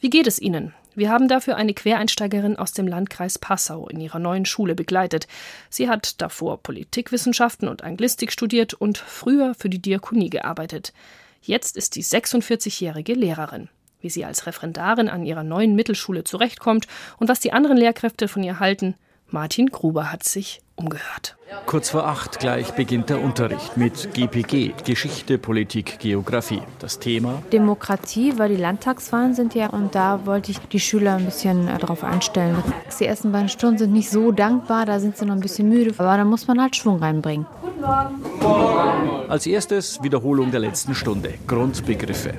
Wie 0.00 0.10
geht 0.10 0.26
es 0.26 0.40
ihnen? 0.40 0.74
Wir 0.94 1.10
haben 1.10 1.26
dafür 1.26 1.56
eine 1.56 1.72
Quereinsteigerin 1.72 2.56
aus 2.56 2.72
dem 2.72 2.86
Landkreis 2.86 3.38
Passau 3.38 3.88
in 3.88 4.00
ihrer 4.00 4.18
neuen 4.18 4.44
Schule 4.44 4.74
begleitet. 4.74 5.26
Sie 5.70 5.88
hat 5.88 6.20
davor 6.20 6.62
Politikwissenschaften 6.62 7.68
und 7.68 7.82
Anglistik 7.82 8.30
studiert 8.30 8.74
und 8.74 8.98
früher 8.98 9.54
für 9.54 9.70
die 9.70 9.80
Diakonie 9.80 10.28
gearbeitet. 10.28 10.92
Jetzt 11.40 11.76
ist 11.76 11.96
die 11.96 12.04
46-jährige 12.04 13.14
Lehrerin. 13.14 13.68
Wie 14.00 14.10
sie 14.10 14.24
als 14.24 14.46
Referendarin 14.46 15.08
an 15.08 15.24
ihrer 15.24 15.44
neuen 15.44 15.74
Mittelschule 15.74 16.24
zurechtkommt 16.24 16.86
und 17.18 17.28
was 17.28 17.40
die 17.40 17.52
anderen 17.52 17.78
Lehrkräfte 17.78 18.28
von 18.28 18.42
ihr 18.42 18.60
halten, 18.60 18.94
Martin 19.28 19.68
Gruber 19.68 20.12
hat 20.12 20.24
sich 20.24 20.60
umgehört. 20.82 21.36
Kurz 21.66 21.90
vor 21.90 22.06
acht 22.06 22.40
gleich 22.40 22.72
beginnt 22.72 23.10
der 23.10 23.22
Unterricht 23.22 23.76
mit 23.76 24.12
GPG, 24.14 24.72
Geschichte, 24.84 25.38
Politik, 25.38 25.98
Geografie. 25.98 26.62
Das 26.78 26.98
Thema? 26.98 27.42
Demokratie, 27.52 28.34
weil 28.38 28.48
die 28.50 28.60
Landtagswahlen 28.60 29.34
sind 29.34 29.54
ja 29.54 29.68
und 29.68 29.94
da 29.94 30.24
wollte 30.24 30.50
ich 30.50 30.58
die 30.58 30.80
Schüler 30.80 31.16
ein 31.16 31.26
bisschen 31.26 31.68
äh, 31.68 31.78
darauf 31.78 32.04
einstellen. 32.04 32.56
Die 32.98 33.06
ersten 33.06 33.32
beiden 33.32 33.48
Stunden 33.48 33.78
sind 33.78 33.92
nicht 33.92 34.10
so 34.10 34.32
dankbar, 34.32 34.86
da 34.86 34.98
sind 34.98 35.16
sie 35.16 35.24
noch 35.24 35.34
ein 35.34 35.40
bisschen 35.40 35.68
müde, 35.68 35.92
aber 35.98 36.16
da 36.16 36.24
muss 36.24 36.46
man 36.46 36.60
halt 36.60 36.74
Schwung 36.76 36.98
reinbringen. 36.98 37.46
Guten 37.60 37.80
Morgen. 37.80 39.30
Als 39.30 39.46
erstes 39.46 40.02
Wiederholung 40.02 40.50
der 40.50 40.60
letzten 40.60 40.94
Stunde, 40.94 41.34
Grundbegriffe. 41.46 42.34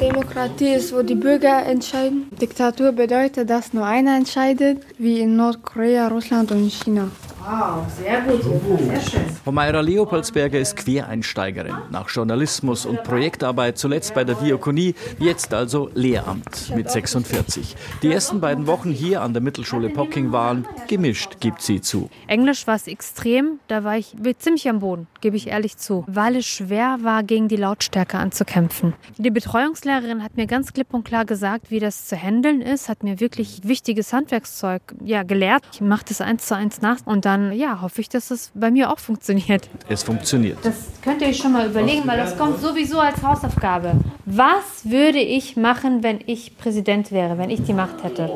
Demokratie 0.00 0.74
ist, 0.74 0.94
wo 0.94 1.02
die 1.02 1.14
Bürger 1.14 1.66
entscheiden. 1.66 2.28
Diktatur 2.40 2.92
bedeutet, 2.92 3.50
dass 3.50 3.72
nur 3.72 3.84
einer 3.84 4.16
entscheidet, 4.16 4.82
wie 4.98 5.20
in 5.20 5.36
Nordkorea, 5.36 6.08
Russland 6.08 6.52
und 6.52 6.70
China. 6.70 7.10
Wow, 7.48 7.86
sehr 7.96 8.22
gut. 8.22 8.42
Sehr 8.42 9.00
schön. 9.00 9.20
Homaira 9.46 9.80
Leopoldsberger 9.80 10.58
ist 10.58 10.74
Quereinsteigerin. 10.74 11.76
Nach 11.92 12.08
Journalismus 12.08 12.84
und 12.84 13.04
Projektarbeit 13.04 13.78
zuletzt 13.78 14.14
bei 14.14 14.24
der 14.24 14.34
Diakonie, 14.34 14.96
jetzt 15.20 15.54
also 15.54 15.88
Lehramt 15.94 16.74
mit 16.74 16.90
46. 16.90 17.76
Die 18.02 18.12
ersten 18.12 18.40
beiden 18.40 18.66
Wochen 18.66 18.90
hier 18.90 19.22
an 19.22 19.32
der 19.32 19.42
Mittelschule 19.42 19.90
Pocking 19.90 20.32
waren 20.32 20.66
gemischt, 20.88 21.38
gibt 21.38 21.62
sie 21.62 21.80
zu. 21.80 22.10
Englisch 22.26 22.66
war 22.66 22.74
es 22.74 22.88
extrem, 22.88 23.60
da 23.68 23.84
war 23.84 23.96
ich 23.96 24.16
ziemlich 24.38 24.68
am 24.68 24.80
Boden, 24.80 25.06
gebe 25.20 25.36
ich 25.36 25.46
ehrlich 25.46 25.76
zu, 25.76 26.04
weil 26.08 26.34
es 26.34 26.46
schwer 26.46 26.98
war, 27.02 27.22
gegen 27.22 27.46
die 27.46 27.54
Lautstärke 27.54 28.18
anzukämpfen. 28.18 28.94
Die 29.18 29.30
Betreuungslehrerin 29.30 30.24
hat 30.24 30.36
mir 30.36 30.48
ganz 30.48 30.72
klipp 30.72 30.92
und 30.92 31.04
klar 31.04 31.24
gesagt, 31.24 31.70
wie 31.70 31.78
das 31.78 32.06
zu 32.06 32.16
handeln 32.16 32.60
ist, 32.60 32.88
hat 32.88 33.04
mir 33.04 33.20
wirklich 33.20 33.60
wichtiges 33.62 34.12
Handwerkszeug 34.12 34.82
ja, 35.04 35.22
gelehrt. 35.22 35.62
Ich 35.72 35.80
mache 35.80 36.06
das 36.08 36.20
eins 36.20 36.46
zu 36.46 36.56
eins 36.56 36.80
nach 36.80 36.98
und 37.04 37.24
dann 37.24 37.35
dann 37.36 37.52
ja, 37.52 37.82
hoffe 37.82 38.00
ich, 38.00 38.08
dass 38.08 38.30
es 38.30 38.50
bei 38.54 38.70
mir 38.70 38.90
auch 38.90 38.98
funktioniert. 38.98 39.68
Es 39.88 40.02
funktioniert. 40.02 40.58
Das 40.62 40.74
könnt 41.02 41.20
ihr 41.20 41.28
euch 41.28 41.36
schon 41.36 41.52
mal 41.52 41.66
überlegen, 41.66 42.02
weil 42.06 42.16
das 42.16 42.36
kommt 42.36 42.60
sowieso 42.60 42.98
als 42.98 43.22
Hausaufgabe. 43.22 43.92
Was 44.24 44.84
würde 44.84 45.18
ich 45.18 45.56
machen, 45.56 46.02
wenn 46.02 46.18
ich 46.26 46.56
Präsident 46.56 47.12
wäre, 47.12 47.38
wenn 47.38 47.50
ich 47.50 47.62
die 47.62 47.74
Macht 47.74 48.02
hätte? 48.02 48.28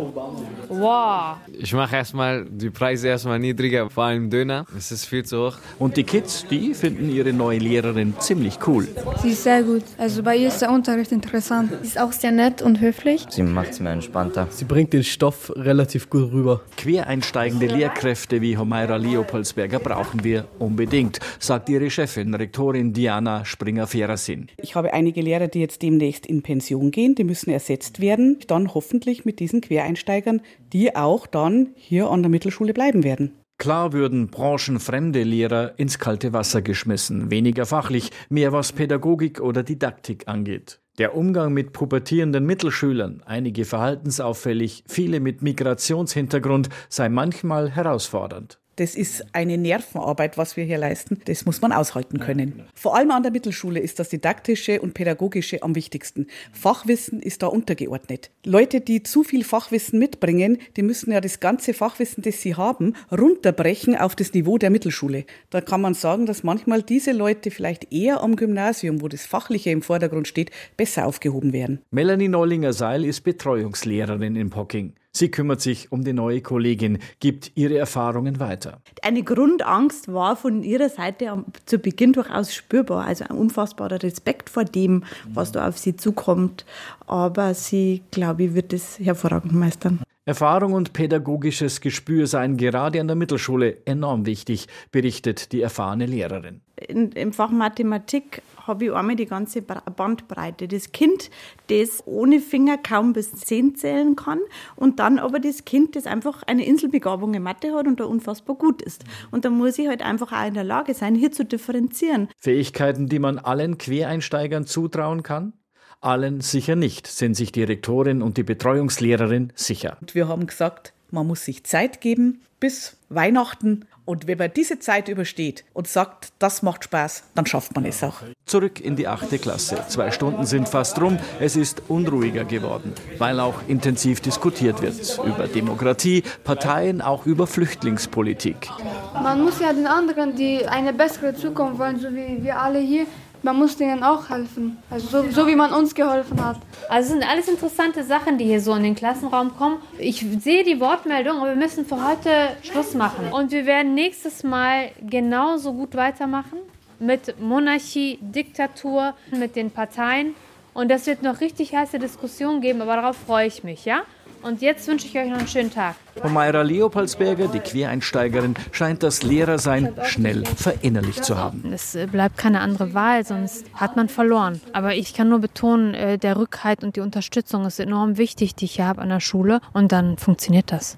Wow. 0.68 1.38
Ich 1.52 1.72
mache 1.72 1.96
erstmal 1.96 2.44
die 2.44 2.70
Preise 2.70 3.08
erstmal 3.08 3.38
niedriger, 3.38 3.90
vor 3.90 4.04
allem 4.04 4.30
Döner. 4.30 4.66
Es 4.76 4.92
ist 4.92 5.06
viel 5.06 5.24
zu 5.24 5.46
hoch. 5.46 5.56
Und 5.78 5.96
die 5.96 6.04
Kids, 6.04 6.46
die 6.48 6.74
finden 6.74 7.10
ihre 7.10 7.32
neue 7.32 7.58
Lehrerin 7.58 8.14
ziemlich 8.18 8.58
cool. 8.66 8.86
Sie 9.22 9.30
ist 9.30 9.42
sehr 9.42 9.62
gut. 9.62 9.82
Also 9.98 10.22
bei 10.22 10.36
ihr 10.36 10.48
ist 10.48 10.60
der 10.60 10.70
Unterricht 10.70 11.10
interessant. 11.10 11.72
Sie 11.82 11.88
ist 11.88 11.98
auch 12.00 12.12
sehr 12.12 12.32
nett 12.32 12.62
und 12.62 12.80
höflich. 12.80 13.26
Sie 13.30 13.42
macht 13.42 13.70
es 13.70 13.80
mir 13.80 13.90
entspannter. 13.90 14.46
Sie 14.50 14.64
bringt 14.64 14.92
den 14.92 15.04
Stoff 15.04 15.52
relativ 15.56 16.10
gut 16.10 16.30
rüber. 16.32 16.60
Quereinsteigende 16.76 17.66
Lehrkräfte 17.66 18.40
wie 18.40 18.56
Homaira 18.56 18.89
Leopoldsberger 18.98 19.78
brauchen 19.78 20.24
wir 20.24 20.46
unbedingt, 20.58 21.18
sagt 21.38 21.68
ihre 21.68 21.90
Chefin, 21.90 22.34
Rektorin 22.34 22.92
Diana 22.92 23.44
Springer-Ferasin. 23.44 24.48
Ich 24.56 24.74
habe 24.74 24.92
einige 24.92 25.20
Lehrer, 25.20 25.48
die 25.48 25.60
jetzt 25.60 25.82
demnächst 25.82 26.26
in 26.26 26.42
Pension 26.42 26.90
gehen, 26.90 27.14
die 27.14 27.24
müssen 27.24 27.50
ersetzt 27.50 28.00
werden. 28.00 28.38
Dann 28.46 28.74
hoffentlich 28.74 29.24
mit 29.24 29.40
diesen 29.40 29.60
Quereinsteigern, 29.60 30.40
die 30.72 30.96
auch 30.96 31.26
dann 31.26 31.70
hier 31.76 32.10
an 32.10 32.22
der 32.22 32.30
Mittelschule 32.30 32.72
bleiben 32.72 33.04
werden. 33.04 33.32
Klar 33.58 33.92
würden 33.92 34.28
branchenfremde 34.28 35.22
Lehrer 35.22 35.78
ins 35.78 35.98
kalte 35.98 36.32
Wasser 36.32 36.62
geschmissen, 36.62 37.30
weniger 37.30 37.66
fachlich, 37.66 38.10
mehr 38.30 38.52
was 38.52 38.72
Pädagogik 38.72 39.38
oder 39.40 39.62
Didaktik 39.62 40.28
angeht. 40.28 40.80
Der 40.96 41.14
Umgang 41.14 41.52
mit 41.52 41.72
pubertierenden 41.74 42.46
Mittelschülern, 42.46 43.22
einige 43.26 43.66
verhaltensauffällig, 43.66 44.84
viele 44.86 45.20
mit 45.20 45.42
Migrationshintergrund, 45.42 46.70
sei 46.88 47.08
manchmal 47.08 47.70
herausfordernd. 47.70 48.59
Das 48.80 48.94
ist 48.94 49.26
eine 49.34 49.58
Nervenarbeit, 49.58 50.38
was 50.38 50.56
wir 50.56 50.64
hier 50.64 50.78
leisten. 50.78 51.20
Das 51.26 51.44
muss 51.44 51.60
man 51.60 51.70
aushalten 51.70 52.18
können. 52.18 52.62
Vor 52.74 52.96
allem 52.96 53.10
an 53.10 53.22
der 53.22 53.30
Mittelschule 53.30 53.78
ist 53.78 53.98
das 53.98 54.08
Didaktische 54.08 54.80
und 54.80 54.94
Pädagogische 54.94 55.62
am 55.62 55.74
wichtigsten. 55.74 56.28
Fachwissen 56.50 57.20
ist 57.20 57.42
da 57.42 57.48
untergeordnet. 57.48 58.30
Leute, 58.42 58.80
die 58.80 59.02
zu 59.02 59.22
viel 59.22 59.44
Fachwissen 59.44 59.98
mitbringen, 59.98 60.56
die 60.78 60.82
müssen 60.82 61.12
ja 61.12 61.20
das 61.20 61.40
ganze 61.40 61.74
Fachwissen, 61.74 62.22
das 62.22 62.40
sie 62.40 62.54
haben, 62.54 62.94
runterbrechen 63.12 63.98
auf 63.98 64.16
das 64.16 64.32
Niveau 64.32 64.56
der 64.56 64.70
Mittelschule. 64.70 65.26
Da 65.50 65.60
kann 65.60 65.82
man 65.82 65.92
sagen, 65.92 66.24
dass 66.24 66.42
manchmal 66.42 66.82
diese 66.82 67.12
Leute 67.12 67.50
vielleicht 67.50 67.92
eher 67.92 68.22
am 68.22 68.34
Gymnasium, 68.34 69.02
wo 69.02 69.08
das 69.08 69.26
Fachliche 69.26 69.68
im 69.68 69.82
Vordergrund 69.82 70.26
steht, 70.26 70.52
besser 70.78 71.04
aufgehoben 71.04 71.52
werden. 71.52 71.82
Melanie 71.90 72.28
Neulinger-Seil 72.28 73.04
ist 73.04 73.20
Betreuungslehrerin 73.24 74.36
in 74.36 74.48
Pocking. 74.48 74.94
Sie 75.12 75.30
kümmert 75.30 75.60
sich 75.60 75.90
um 75.90 76.04
die 76.04 76.12
neue 76.12 76.40
Kollegin, 76.40 76.98
gibt 77.18 77.52
ihre 77.56 77.76
Erfahrungen 77.76 78.38
weiter. 78.38 78.80
Eine 79.02 79.22
Grundangst 79.22 80.12
war 80.12 80.36
von 80.36 80.62
ihrer 80.62 80.88
Seite 80.88 81.44
zu 81.66 81.78
Beginn 81.78 82.12
durchaus 82.12 82.54
spürbar, 82.54 83.06
also 83.06 83.24
ein 83.24 83.36
unfassbarer 83.36 84.02
Respekt 84.02 84.48
vor 84.48 84.64
dem, 84.64 85.04
was 85.28 85.52
da 85.52 85.68
auf 85.68 85.78
sie 85.78 85.96
zukommt. 85.96 86.64
Aber 87.06 87.54
sie, 87.54 88.02
glaube 88.12 88.44
ich, 88.44 88.54
wird 88.54 88.72
es 88.72 88.98
hervorragend 89.00 89.52
meistern. 89.52 90.00
Erfahrung 90.30 90.74
und 90.74 90.92
pädagogisches 90.92 91.80
Gespür 91.80 92.28
seien 92.28 92.56
gerade 92.56 93.00
an 93.00 93.08
der 93.08 93.16
Mittelschule 93.16 93.78
enorm 93.84 94.26
wichtig, 94.26 94.68
berichtet 94.92 95.50
die 95.50 95.60
erfahrene 95.60 96.06
Lehrerin. 96.06 96.60
In, 96.86 97.10
Im 97.10 97.32
Fach 97.32 97.50
Mathematik 97.50 98.40
habe 98.64 98.84
ich 98.84 98.92
einmal 98.92 99.16
die 99.16 99.26
ganze 99.26 99.60
Bandbreite. 99.60 100.68
Das 100.68 100.92
Kind, 100.92 101.30
das 101.66 102.04
ohne 102.06 102.38
Finger 102.38 102.78
kaum 102.78 103.12
bis 103.12 103.32
zehn 103.32 103.74
zählen 103.74 104.14
kann 104.14 104.38
und 104.76 105.00
dann 105.00 105.18
aber 105.18 105.40
das 105.40 105.64
Kind, 105.64 105.96
das 105.96 106.06
einfach 106.06 106.44
eine 106.44 106.64
Inselbegabung 106.64 107.34
in 107.34 107.42
Mathe 107.42 107.74
hat 107.74 107.88
und 107.88 107.98
da 107.98 108.04
unfassbar 108.04 108.54
gut 108.54 108.82
ist. 108.82 109.02
Und 109.32 109.44
da 109.44 109.50
muss 109.50 109.80
ich 109.80 109.88
halt 109.88 110.00
einfach 110.00 110.30
auch 110.30 110.46
in 110.46 110.54
der 110.54 110.62
Lage 110.62 110.94
sein, 110.94 111.16
hier 111.16 111.32
zu 111.32 111.44
differenzieren. 111.44 112.28
Fähigkeiten, 112.38 113.08
die 113.08 113.18
man 113.18 113.40
allen 113.40 113.78
Quereinsteigern 113.78 114.64
zutrauen 114.64 115.24
kann? 115.24 115.54
Allen 116.02 116.40
sicher 116.40 116.76
nicht, 116.76 117.06
sind 117.06 117.34
sich 117.34 117.52
die 117.52 117.62
Rektorin 117.62 118.22
und 118.22 118.38
die 118.38 118.42
Betreuungslehrerin 118.42 119.52
sicher. 119.54 119.98
Wir 120.12 120.28
haben 120.28 120.46
gesagt, 120.46 120.94
Man 121.10 121.26
muss 121.26 121.44
sich 121.44 121.64
Zeit 121.64 122.00
geben 122.00 122.40
bis 122.60 122.96
Weihnachten. 123.08 123.86
Und 124.04 124.26
wenn 124.26 124.38
man 124.38 124.52
diese 124.52 124.78
Zeit 124.78 125.08
übersteht 125.08 125.64
und 125.72 125.88
sagt, 125.88 126.32
das 126.38 126.62
macht 126.62 126.84
Spaß, 126.84 127.24
dann 127.34 127.46
schafft 127.46 127.74
man 127.74 127.84
es 127.84 128.02
auch. 128.02 128.22
Zurück 128.46 128.80
in 128.80 128.96
die 128.96 129.08
achte 129.08 129.38
Klasse. 129.38 129.84
Zwei 129.88 130.10
Stunden 130.10 130.46
sind 130.46 130.68
fast 130.68 131.00
rum. 131.00 131.18
Es 131.38 131.56
ist 131.56 131.82
unruhiger 131.88 132.44
geworden, 132.44 132.92
weil 133.18 133.40
auch 133.40 133.56
intensiv 133.68 134.20
diskutiert 134.20 134.82
wird 134.82 135.18
über 135.24 135.48
Demokratie, 135.48 136.22
Parteien, 136.44 137.00
auch 137.02 137.26
über 137.26 137.46
Flüchtlingspolitik. 137.46 138.68
Man 139.14 139.42
muss 139.42 139.60
ja 139.60 139.72
den 139.72 139.86
anderen, 139.86 140.34
die 140.34 140.66
eine 140.66 140.92
bessere 140.92 141.34
Zukunft 141.34 141.78
wollen, 141.78 141.98
so 141.98 142.08
wie 142.10 142.42
wir 142.42 142.60
alle 142.60 142.80
hier, 142.80 143.06
man 143.42 143.56
muss 143.56 143.76
denen 143.76 144.02
auch 144.02 144.28
helfen. 144.28 144.78
Also 144.90 145.22
so, 145.22 145.30
so, 145.30 145.46
wie 145.46 145.56
man 145.56 145.72
uns 145.72 145.94
geholfen 145.94 146.44
hat. 146.44 146.58
Also 146.88 147.10
sind 147.10 147.28
alles 147.28 147.48
interessante 147.48 148.04
Sachen, 148.04 148.38
die 148.38 148.44
hier 148.44 148.60
so 148.60 148.74
in 148.74 148.82
den 148.82 148.94
Klassenraum 148.94 149.56
kommen. 149.56 149.78
Ich 149.98 150.24
sehe 150.40 150.64
die 150.64 150.80
Wortmeldung, 150.80 151.38
aber 151.38 151.50
wir 151.50 151.56
müssen 151.56 151.84
für 151.84 152.06
heute 152.06 152.30
Schluss 152.62 152.94
machen. 152.94 153.32
Und 153.32 153.52
wir 153.52 153.66
werden 153.66 153.94
nächstes 153.94 154.42
Mal 154.42 154.90
genauso 155.00 155.72
gut 155.72 155.94
weitermachen 155.94 156.58
mit 156.98 157.40
Monarchie, 157.40 158.18
Diktatur, 158.20 159.14
mit 159.30 159.56
den 159.56 159.70
Parteien. 159.70 160.34
Und 160.72 160.90
das 160.90 161.06
wird 161.06 161.22
noch 161.22 161.40
richtig 161.40 161.74
heiße 161.74 161.98
Diskussionen 161.98 162.60
geben, 162.60 162.80
aber 162.82 162.96
darauf 162.96 163.16
freue 163.16 163.46
ich 163.46 163.64
mich, 163.64 163.84
ja? 163.84 164.02
Und 164.42 164.62
jetzt 164.62 164.88
wünsche 164.88 165.06
ich 165.06 165.18
euch 165.18 165.28
noch 165.28 165.38
einen 165.38 165.48
schönen 165.48 165.70
Tag. 165.70 165.96
Humaira 166.22 166.62
Leopoldsberger, 166.62 167.48
die 167.48 167.60
Quereinsteigerin, 167.60 168.54
scheint 168.72 169.02
das 169.02 169.22
Lehrersein 169.22 169.94
schnell 170.04 170.44
verinnerlicht 170.46 171.24
zu 171.24 171.36
haben. 171.36 171.70
Es 171.72 171.94
äh, 171.94 172.06
bleibt 172.06 172.38
keine 172.38 172.60
andere 172.60 172.94
Wahl, 172.94 173.24
sonst 173.24 173.66
hat 173.74 173.96
man 173.96 174.08
verloren. 174.08 174.60
Aber 174.72 174.94
ich 174.94 175.12
kann 175.12 175.28
nur 175.28 175.40
betonen, 175.40 175.94
äh, 175.94 176.18
der 176.18 176.38
Rückhalt 176.38 176.82
und 176.82 176.96
die 176.96 177.00
Unterstützung 177.00 177.66
ist 177.66 177.80
enorm 177.80 178.16
wichtig, 178.16 178.54
die 178.54 178.64
ich 178.64 178.76
hier 178.76 178.86
habe 178.86 179.02
an 179.02 179.10
der 179.10 179.20
Schule. 179.20 179.60
Und 179.74 179.92
dann 179.92 180.16
funktioniert 180.16 180.72
das. 180.72 180.96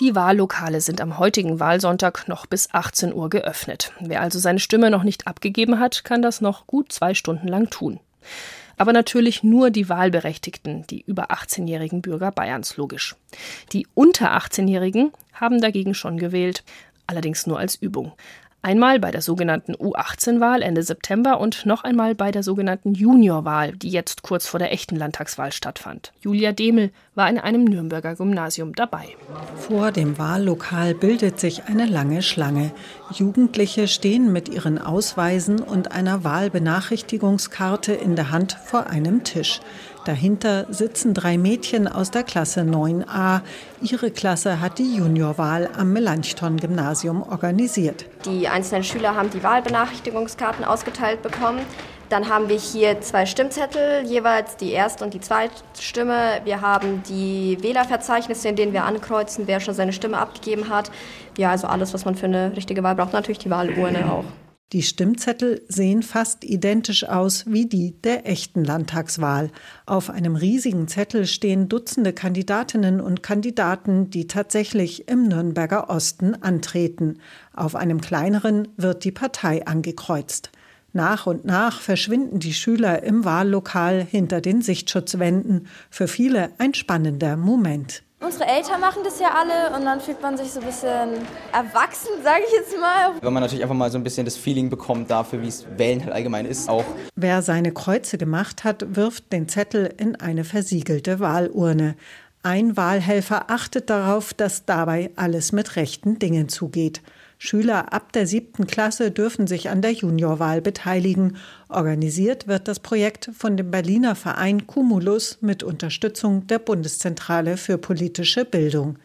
Die 0.00 0.14
Wahllokale 0.14 0.80
sind 0.82 1.00
am 1.00 1.18
heutigen 1.18 1.58
Wahlsonntag 1.58 2.28
noch 2.28 2.46
bis 2.46 2.68
18 2.72 3.14
Uhr 3.14 3.30
geöffnet. 3.30 3.92
Wer 4.00 4.20
also 4.20 4.38
seine 4.38 4.60
Stimme 4.60 4.90
noch 4.90 5.04
nicht 5.04 5.26
abgegeben 5.26 5.78
hat, 5.78 6.04
kann 6.04 6.20
das 6.20 6.40
noch 6.40 6.66
gut 6.66 6.92
zwei 6.92 7.14
Stunden 7.14 7.48
lang 7.48 7.70
tun 7.70 8.00
aber 8.76 8.92
natürlich 8.92 9.42
nur 9.42 9.70
die 9.70 9.88
Wahlberechtigten, 9.88 10.86
die 10.86 11.02
über 11.06 11.30
18-jährigen 11.30 12.02
Bürger 12.02 12.30
Bayerns 12.30 12.76
logisch. 12.76 13.16
Die 13.72 13.86
unter 13.94 14.36
18-jährigen 14.36 15.12
haben 15.32 15.60
dagegen 15.60 15.94
schon 15.94 16.18
gewählt, 16.18 16.62
allerdings 17.06 17.46
nur 17.46 17.58
als 17.58 17.76
Übung. 17.76 18.12
Einmal 18.66 18.98
bei 18.98 19.12
der 19.12 19.22
sogenannten 19.22 19.76
U18-Wahl 19.76 20.60
Ende 20.60 20.82
September 20.82 21.38
und 21.38 21.66
noch 21.66 21.84
einmal 21.84 22.16
bei 22.16 22.32
der 22.32 22.42
sogenannten 22.42 22.94
Juniorwahl, 22.94 23.76
die 23.76 23.90
jetzt 23.90 24.22
kurz 24.22 24.48
vor 24.48 24.58
der 24.58 24.72
echten 24.72 24.96
Landtagswahl 24.96 25.52
stattfand. 25.52 26.12
Julia 26.20 26.50
Demel 26.50 26.90
war 27.14 27.30
in 27.30 27.38
einem 27.38 27.62
Nürnberger 27.62 28.16
Gymnasium 28.16 28.74
dabei. 28.74 29.10
Vor 29.54 29.92
dem 29.92 30.18
Wahllokal 30.18 30.96
bildet 30.96 31.38
sich 31.38 31.66
eine 31.66 31.86
lange 31.86 32.22
Schlange. 32.22 32.72
Jugendliche 33.12 33.86
stehen 33.86 34.32
mit 34.32 34.48
ihren 34.48 34.78
Ausweisen 34.78 35.60
und 35.60 35.92
einer 35.92 36.24
Wahlbenachrichtigungskarte 36.24 37.92
in 37.92 38.16
der 38.16 38.32
Hand 38.32 38.58
vor 38.64 38.88
einem 38.88 39.22
Tisch. 39.22 39.60
Dahinter 40.06 40.66
sitzen 40.72 41.14
drei 41.14 41.36
Mädchen 41.36 41.88
aus 41.88 42.12
der 42.12 42.22
Klasse 42.22 42.60
9a. 42.60 43.40
Ihre 43.82 44.12
Klasse 44.12 44.60
hat 44.60 44.78
die 44.78 44.94
Juniorwahl 44.98 45.68
am 45.76 45.92
Melanchthon-Gymnasium 45.92 47.24
organisiert. 47.24 48.04
Die 48.24 48.46
einzelnen 48.46 48.84
Schüler 48.84 49.16
haben 49.16 49.30
die 49.30 49.42
Wahlbenachrichtigungskarten 49.42 50.64
ausgeteilt 50.64 51.22
bekommen. 51.22 51.58
Dann 52.08 52.28
haben 52.28 52.48
wir 52.48 52.56
hier 52.56 53.00
zwei 53.00 53.26
Stimmzettel, 53.26 54.06
jeweils 54.06 54.56
die 54.56 54.70
erste 54.70 55.02
und 55.02 55.12
die 55.12 55.20
zweite 55.20 55.54
Stimme. 55.76 56.40
Wir 56.44 56.60
haben 56.60 57.02
die 57.08 57.58
Wählerverzeichnisse, 57.60 58.48
in 58.48 58.54
denen 58.54 58.72
wir 58.72 58.84
ankreuzen, 58.84 59.48
wer 59.48 59.58
schon 59.58 59.74
seine 59.74 59.92
Stimme 59.92 60.18
abgegeben 60.18 60.68
hat. 60.68 60.92
Ja, 61.36 61.50
also 61.50 61.66
alles, 61.66 61.92
was 61.94 62.04
man 62.04 62.14
für 62.14 62.26
eine 62.26 62.54
richtige 62.54 62.84
Wahl 62.84 62.94
braucht. 62.94 63.12
Natürlich 63.12 63.38
die 63.38 63.50
Wahlurne 63.50 64.08
auch. 64.08 64.45
Die 64.72 64.82
Stimmzettel 64.82 65.62
sehen 65.68 66.02
fast 66.02 66.42
identisch 66.42 67.08
aus 67.08 67.44
wie 67.46 67.66
die 67.66 67.92
der 68.02 68.28
echten 68.28 68.64
Landtagswahl. 68.64 69.50
Auf 69.86 70.10
einem 70.10 70.34
riesigen 70.34 70.88
Zettel 70.88 71.26
stehen 71.26 71.68
Dutzende 71.68 72.12
Kandidatinnen 72.12 73.00
und 73.00 73.22
Kandidaten, 73.22 74.10
die 74.10 74.26
tatsächlich 74.26 75.08
im 75.08 75.28
Nürnberger 75.28 75.88
Osten 75.88 76.34
antreten. 76.42 77.18
Auf 77.54 77.76
einem 77.76 78.00
kleineren 78.00 78.66
wird 78.76 79.04
die 79.04 79.12
Partei 79.12 79.64
angekreuzt. 79.64 80.50
Nach 80.92 81.26
und 81.28 81.44
nach 81.44 81.80
verschwinden 81.80 82.40
die 82.40 82.54
Schüler 82.54 83.04
im 83.04 83.24
Wahllokal 83.24 84.02
hinter 84.02 84.40
den 84.40 84.62
Sichtschutzwänden. 84.62 85.68
Für 85.90 86.08
viele 86.08 86.50
ein 86.58 86.74
spannender 86.74 87.36
Moment. 87.36 88.02
Unsere 88.18 88.46
Eltern 88.46 88.80
machen 88.80 89.02
das 89.04 89.20
ja 89.20 89.28
alle 89.34 89.76
und 89.76 89.84
dann 89.84 90.00
fühlt 90.00 90.22
man 90.22 90.38
sich 90.38 90.50
so 90.50 90.60
ein 90.60 90.66
bisschen 90.66 91.10
erwachsen, 91.52 92.08
sage 92.24 92.44
ich 92.46 92.52
jetzt 92.52 92.74
mal. 92.80 93.12
Wenn 93.20 93.32
man 93.32 93.42
natürlich 93.42 93.62
einfach 93.62 93.76
mal 93.76 93.90
so 93.90 93.98
ein 93.98 94.04
bisschen 94.04 94.24
das 94.24 94.38
Feeling 94.38 94.70
bekommt 94.70 95.10
dafür, 95.10 95.42
wie 95.42 95.48
es 95.48 95.66
Wählen 95.76 96.02
halt 96.02 96.14
allgemein 96.14 96.46
ist 96.46 96.66
auch. 96.70 96.84
Wer 97.14 97.42
seine 97.42 97.72
Kreuze 97.72 98.16
gemacht 98.16 98.64
hat, 98.64 98.96
wirft 98.96 99.34
den 99.34 99.50
Zettel 99.50 99.92
in 99.98 100.16
eine 100.16 100.44
versiegelte 100.44 101.20
Wahlurne. 101.20 101.94
Ein 102.42 102.78
Wahlhelfer 102.78 103.50
achtet 103.50 103.90
darauf, 103.90 104.32
dass 104.32 104.64
dabei 104.64 105.10
alles 105.16 105.52
mit 105.52 105.76
rechten 105.76 106.18
Dingen 106.18 106.48
zugeht. 106.48 107.02
Schüler 107.38 107.92
ab 107.92 108.12
der 108.12 108.26
siebten 108.26 108.66
Klasse 108.66 109.10
dürfen 109.10 109.46
sich 109.46 109.68
an 109.68 109.82
der 109.82 109.92
Juniorwahl 109.92 110.62
beteiligen. 110.62 111.36
Organisiert 111.68 112.48
wird 112.48 112.66
das 112.66 112.80
Projekt 112.80 113.30
von 113.36 113.56
dem 113.56 113.70
Berliner 113.70 114.14
Verein 114.14 114.66
Cumulus 114.66 115.38
mit 115.42 115.62
Unterstützung 115.62 116.46
der 116.46 116.58
Bundeszentrale 116.58 117.56
für 117.56 117.76
politische 117.76 118.44
Bildung. 118.44 118.98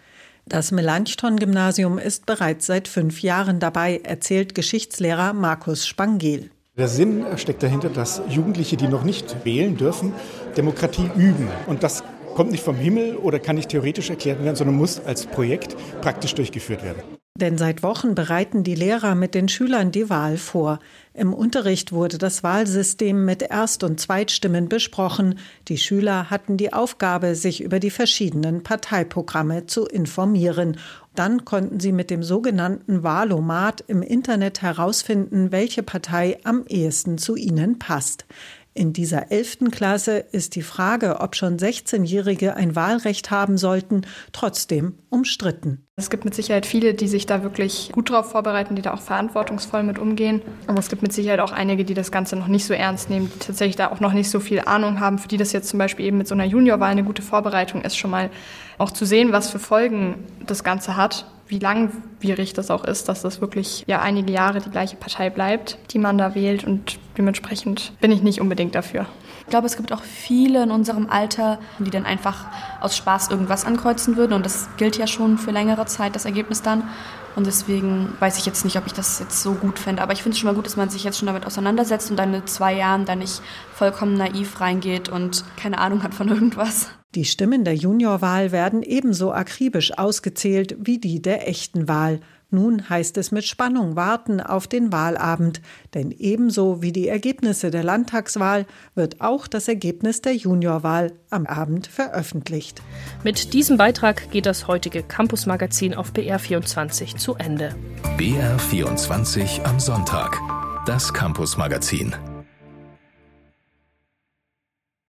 Das 0.45 0.71
Melanchthon-Gymnasium 0.71 1.97
ist 1.97 2.25
bereits 2.25 2.65
seit 2.65 2.87
fünf 2.87 3.21
Jahren 3.21 3.59
dabei, 3.59 4.01
erzählt 4.03 4.55
Geschichtslehrer 4.55 5.33
Markus 5.33 5.85
Spangel. 5.85 6.49
Der 6.77 6.87
Sinn 6.87 7.25
steckt 7.35 7.63
dahinter, 7.63 7.89
dass 7.89 8.21
Jugendliche, 8.29 8.77
die 8.77 8.87
noch 8.87 9.03
nicht 9.03 9.45
wählen 9.45 9.75
dürfen, 9.75 10.13
Demokratie 10.55 11.09
üben. 11.15 11.49
Und 11.67 11.83
das 11.83 12.03
kommt 12.33 12.51
nicht 12.51 12.63
vom 12.63 12.77
Himmel 12.77 13.17
oder 13.17 13.39
kann 13.39 13.57
nicht 13.57 13.69
theoretisch 13.69 14.09
erklärt 14.09 14.43
werden, 14.43 14.55
sondern 14.55 14.77
muss 14.77 14.99
als 14.99 15.25
Projekt 15.25 15.75
praktisch 16.01 16.33
durchgeführt 16.33 16.83
werden. 16.83 17.20
Denn 17.37 17.57
seit 17.57 17.81
Wochen 17.81 18.13
bereiten 18.13 18.63
die 18.63 18.75
Lehrer 18.75 19.15
mit 19.15 19.33
den 19.35 19.47
Schülern 19.47 19.91
die 19.91 20.09
Wahl 20.09 20.37
vor. 20.37 20.79
Im 21.13 21.33
Unterricht 21.33 21.93
wurde 21.93 22.17
das 22.17 22.43
Wahlsystem 22.43 23.23
mit 23.23 23.41
Erst- 23.41 23.85
und 23.85 24.01
Zweitstimmen 24.01 24.67
besprochen. 24.67 25.39
Die 25.69 25.77
Schüler 25.77 26.29
hatten 26.29 26.57
die 26.57 26.73
Aufgabe, 26.73 27.35
sich 27.35 27.61
über 27.61 27.79
die 27.79 27.89
verschiedenen 27.89 28.63
Parteiprogramme 28.63 29.65
zu 29.65 29.85
informieren. 29.85 30.77
Dann 31.15 31.45
konnten 31.45 31.79
sie 31.79 31.93
mit 31.93 32.09
dem 32.09 32.21
sogenannten 32.21 33.01
Wahlomat 33.01 33.81
im 33.87 34.01
Internet 34.01 34.61
herausfinden, 34.61 35.51
welche 35.51 35.83
Partei 35.83 36.37
am 36.43 36.65
ehesten 36.67 37.17
zu 37.17 37.37
ihnen 37.37 37.79
passt. 37.79 38.25
In 38.73 38.93
dieser 38.93 39.33
elften 39.33 39.69
Klasse 39.69 40.17
ist 40.17 40.55
die 40.55 40.61
Frage, 40.61 41.19
ob 41.19 41.35
schon 41.35 41.57
16-Jährige 41.57 42.55
ein 42.55 42.73
Wahlrecht 42.73 43.29
haben 43.29 43.57
sollten, 43.57 44.05
trotzdem 44.31 44.97
umstritten. 45.09 45.85
Es 45.97 46.09
gibt 46.09 46.23
mit 46.23 46.33
Sicherheit 46.33 46.65
viele, 46.65 46.93
die 46.93 47.09
sich 47.09 47.25
da 47.25 47.43
wirklich 47.43 47.91
gut 47.91 48.09
drauf 48.09 48.31
vorbereiten, 48.31 48.75
die 48.75 48.81
da 48.81 48.93
auch 48.93 49.01
verantwortungsvoll 49.01 49.83
mit 49.83 49.99
umgehen. 49.99 50.41
Aber 50.67 50.79
es 50.79 50.87
gibt 50.87 51.01
mit 51.01 51.11
Sicherheit 51.11 51.41
auch 51.41 51.51
einige, 51.51 51.83
die 51.83 51.93
das 51.93 52.13
Ganze 52.13 52.37
noch 52.37 52.47
nicht 52.47 52.65
so 52.65 52.73
ernst 52.73 53.09
nehmen, 53.09 53.29
die 53.35 53.39
tatsächlich 53.39 53.75
da 53.75 53.91
auch 53.91 53.99
noch 53.99 54.13
nicht 54.13 54.29
so 54.29 54.39
viel 54.39 54.61
Ahnung 54.61 55.01
haben, 55.01 55.19
für 55.19 55.27
die 55.27 55.37
das 55.37 55.51
jetzt 55.51 55.67
zum 55.67 55.77
Beispiel 55.77 56.05
eben 56.05 56.17
mit 56.17 56.29
so 56.29 56.33
einer 56.33 56.45
Juniorwahl 56.45 56.91
eine 56.91 57.03
gute 57.03 57.21
Vorbereitung 57.21 57.81
ist, 57.81 57.97
schon 57.97 58.11
mal 58.11 58.29
auch 58.77 58.91
zu 58.91 59.05
sehen, 59.05 59.33
was 59.33 59.49
für 59.49 59.59
Folgen 59.59 60.23
das 60.47 60.63
Ganze 60.63 60.95
hat 60.95 61.25
wie 61.51 61.59
langwierig 61.59 62.53
das 62.53 62.71
auch 62.71 62.85
ist, 62.85 63.09
dass 63.09 63.21
das 63.23 63.41
wirklich 63.41 63.83
ja 63.85 64.01
einige 64.01 64.31
Jahre 64.31 64.61
die 64.61 64.69
gleiche 64.69 64.95
Partei 64.95 65.29
bleibt, 65.29 65.77
die 65.91 65.99
man 65.99 66.17
da 66.17 66.33
wählt 66.33 66.63
und 66.63 66.97
dementsprechend 67.21 67.93
bin 68.01 68.11
ich 68.11 68.23
nicht 68.23 68.41
unbedingt 68.41 68.73
dafür. 68.75 69.05
Ich 69.41 69.47
glaube, 69.47 69.67
es 69.67 69.77
gibt 69.77 69.93
auch 69.93 70.01
viele 70.01 70.63
in 70.63 70.71
unserem 70.71 71.09
Alter, 71.09 71.59
die 71.79 71.91
dann 71.91 72.05
einfach 72.05 72.45
aus 72.81 72.97
Spaß 72.97 73.29
irgendwas 73.29 73.63
ankreuzen 73.63 74.17
würden 74.17 74.33
und 74.33 74.45
das 74.45 74.67
gilt 74.77 74.97
ja 74.97 75.07
schon 75.07 75.37
für 75.37 75.51
längere 75.51 75.85
Zeit, 75.85 76.15
das 76.15 76.25
Ergebnis 76.25 76.61
dann. 76.61 76.83
Und 77.35 77.47
deswegen 77.47 78.13
weiß 78.19 78.37
ich 78.39 78.45
jetzt 78.45 78.65
nicht, 78.65 78.77
ob 78.77 78.87
ich 78.87 78.93
das 78.93 79.19
jetzt 79.19 79.41
so 79.41 79.53
gut 79.53 79.79
fände. 79.79 80.01
Aber 80.01 80.11
ich 80.11 80.21
finde 80.21 80.33
es 80.33 80.39
schon 80.39 80.47
mal 80.47 80.55
gut, 80.55 80.65
dass 80.65 80.75
man 80.75 80.89
sich 80.89 81.05
jetzt 81.05 81.17
schon 81.17 81.27
damit 81.27 81.45
auseinandersetzt 81.45 82.11
und 82.11 82.17
dann 82.17 82.33
in 82.33 82.45
zwei 82.45 82.75
Jahren 82.75 83.05
dann 83.05 83.19
nicht 83.19 83.41
vollkommen 83.73 84.15
naiv 84.15 84.59
reingeht 84.59 85.07
und 85.07 85.45
keine 85.55 85.77
Ahnung 85.77 86.03
hat 86.03 86.13
von 86.13 86.27
irgendwas. 86.27 86.89
Die 87.15 87.25
Stimmen 87.25 87.63
der 87.63 87.75
Juniorwahl 87.75 88.51
werden 88.51 88.83
ebenso 88.83 89.31
akribisch 89.31 89.97
ausgezählt 89.97 90.75
wie 90.79 90.97
die 90.97 91.21
der 91.21 91.47
echten 91.47 91.87
Wahl. 91.87 92.19
Nun 92.51 92.89
heißt 92.89 93.17
es 93.17 93.31
mit 93.31 93.45
Spannung 93.45 93.95
warten 93.95 94.41
auf 94.41 94.67
den 94.67 94.91
Wahlabend, 94.91 95.61
denn 95.93 96.11
ebenso 96.11 96.81
wie 96.81 96.91
die 96.91 97.07
Ergebnisse 97.07 97.71
der 97.71 97.83
Landtagswahl 97.83 98.65
wird 98.93 99.21
auch 99.21 99.47
das 99.47 99.69
Ergebnis 99.69 100.21
der 100.21 100.35
Juniorwahl 100.35 101.13
am 101.29 101.45
Abend 101.45 101.87
veröffentlicht. 101.87 102.81
Mit 103.23 103.53
diesem 103.53 103.77
Beitrag 103.77 104.29
geht 104.31 104.45
das 104.45 104.67
heutige 104.67 105.01
Campus-Magazin 105.01 105.95
auf 105.95 106.11
BR24 106.11 107.15
zu 107.15 107.35
Ende. 107.35 107.73
BR24 108.17 109.63
am 109.63 109.79
Sonntag. 109.79 110.37
Das 110.85 111.13
Campus-Magazin. 111.13 112.13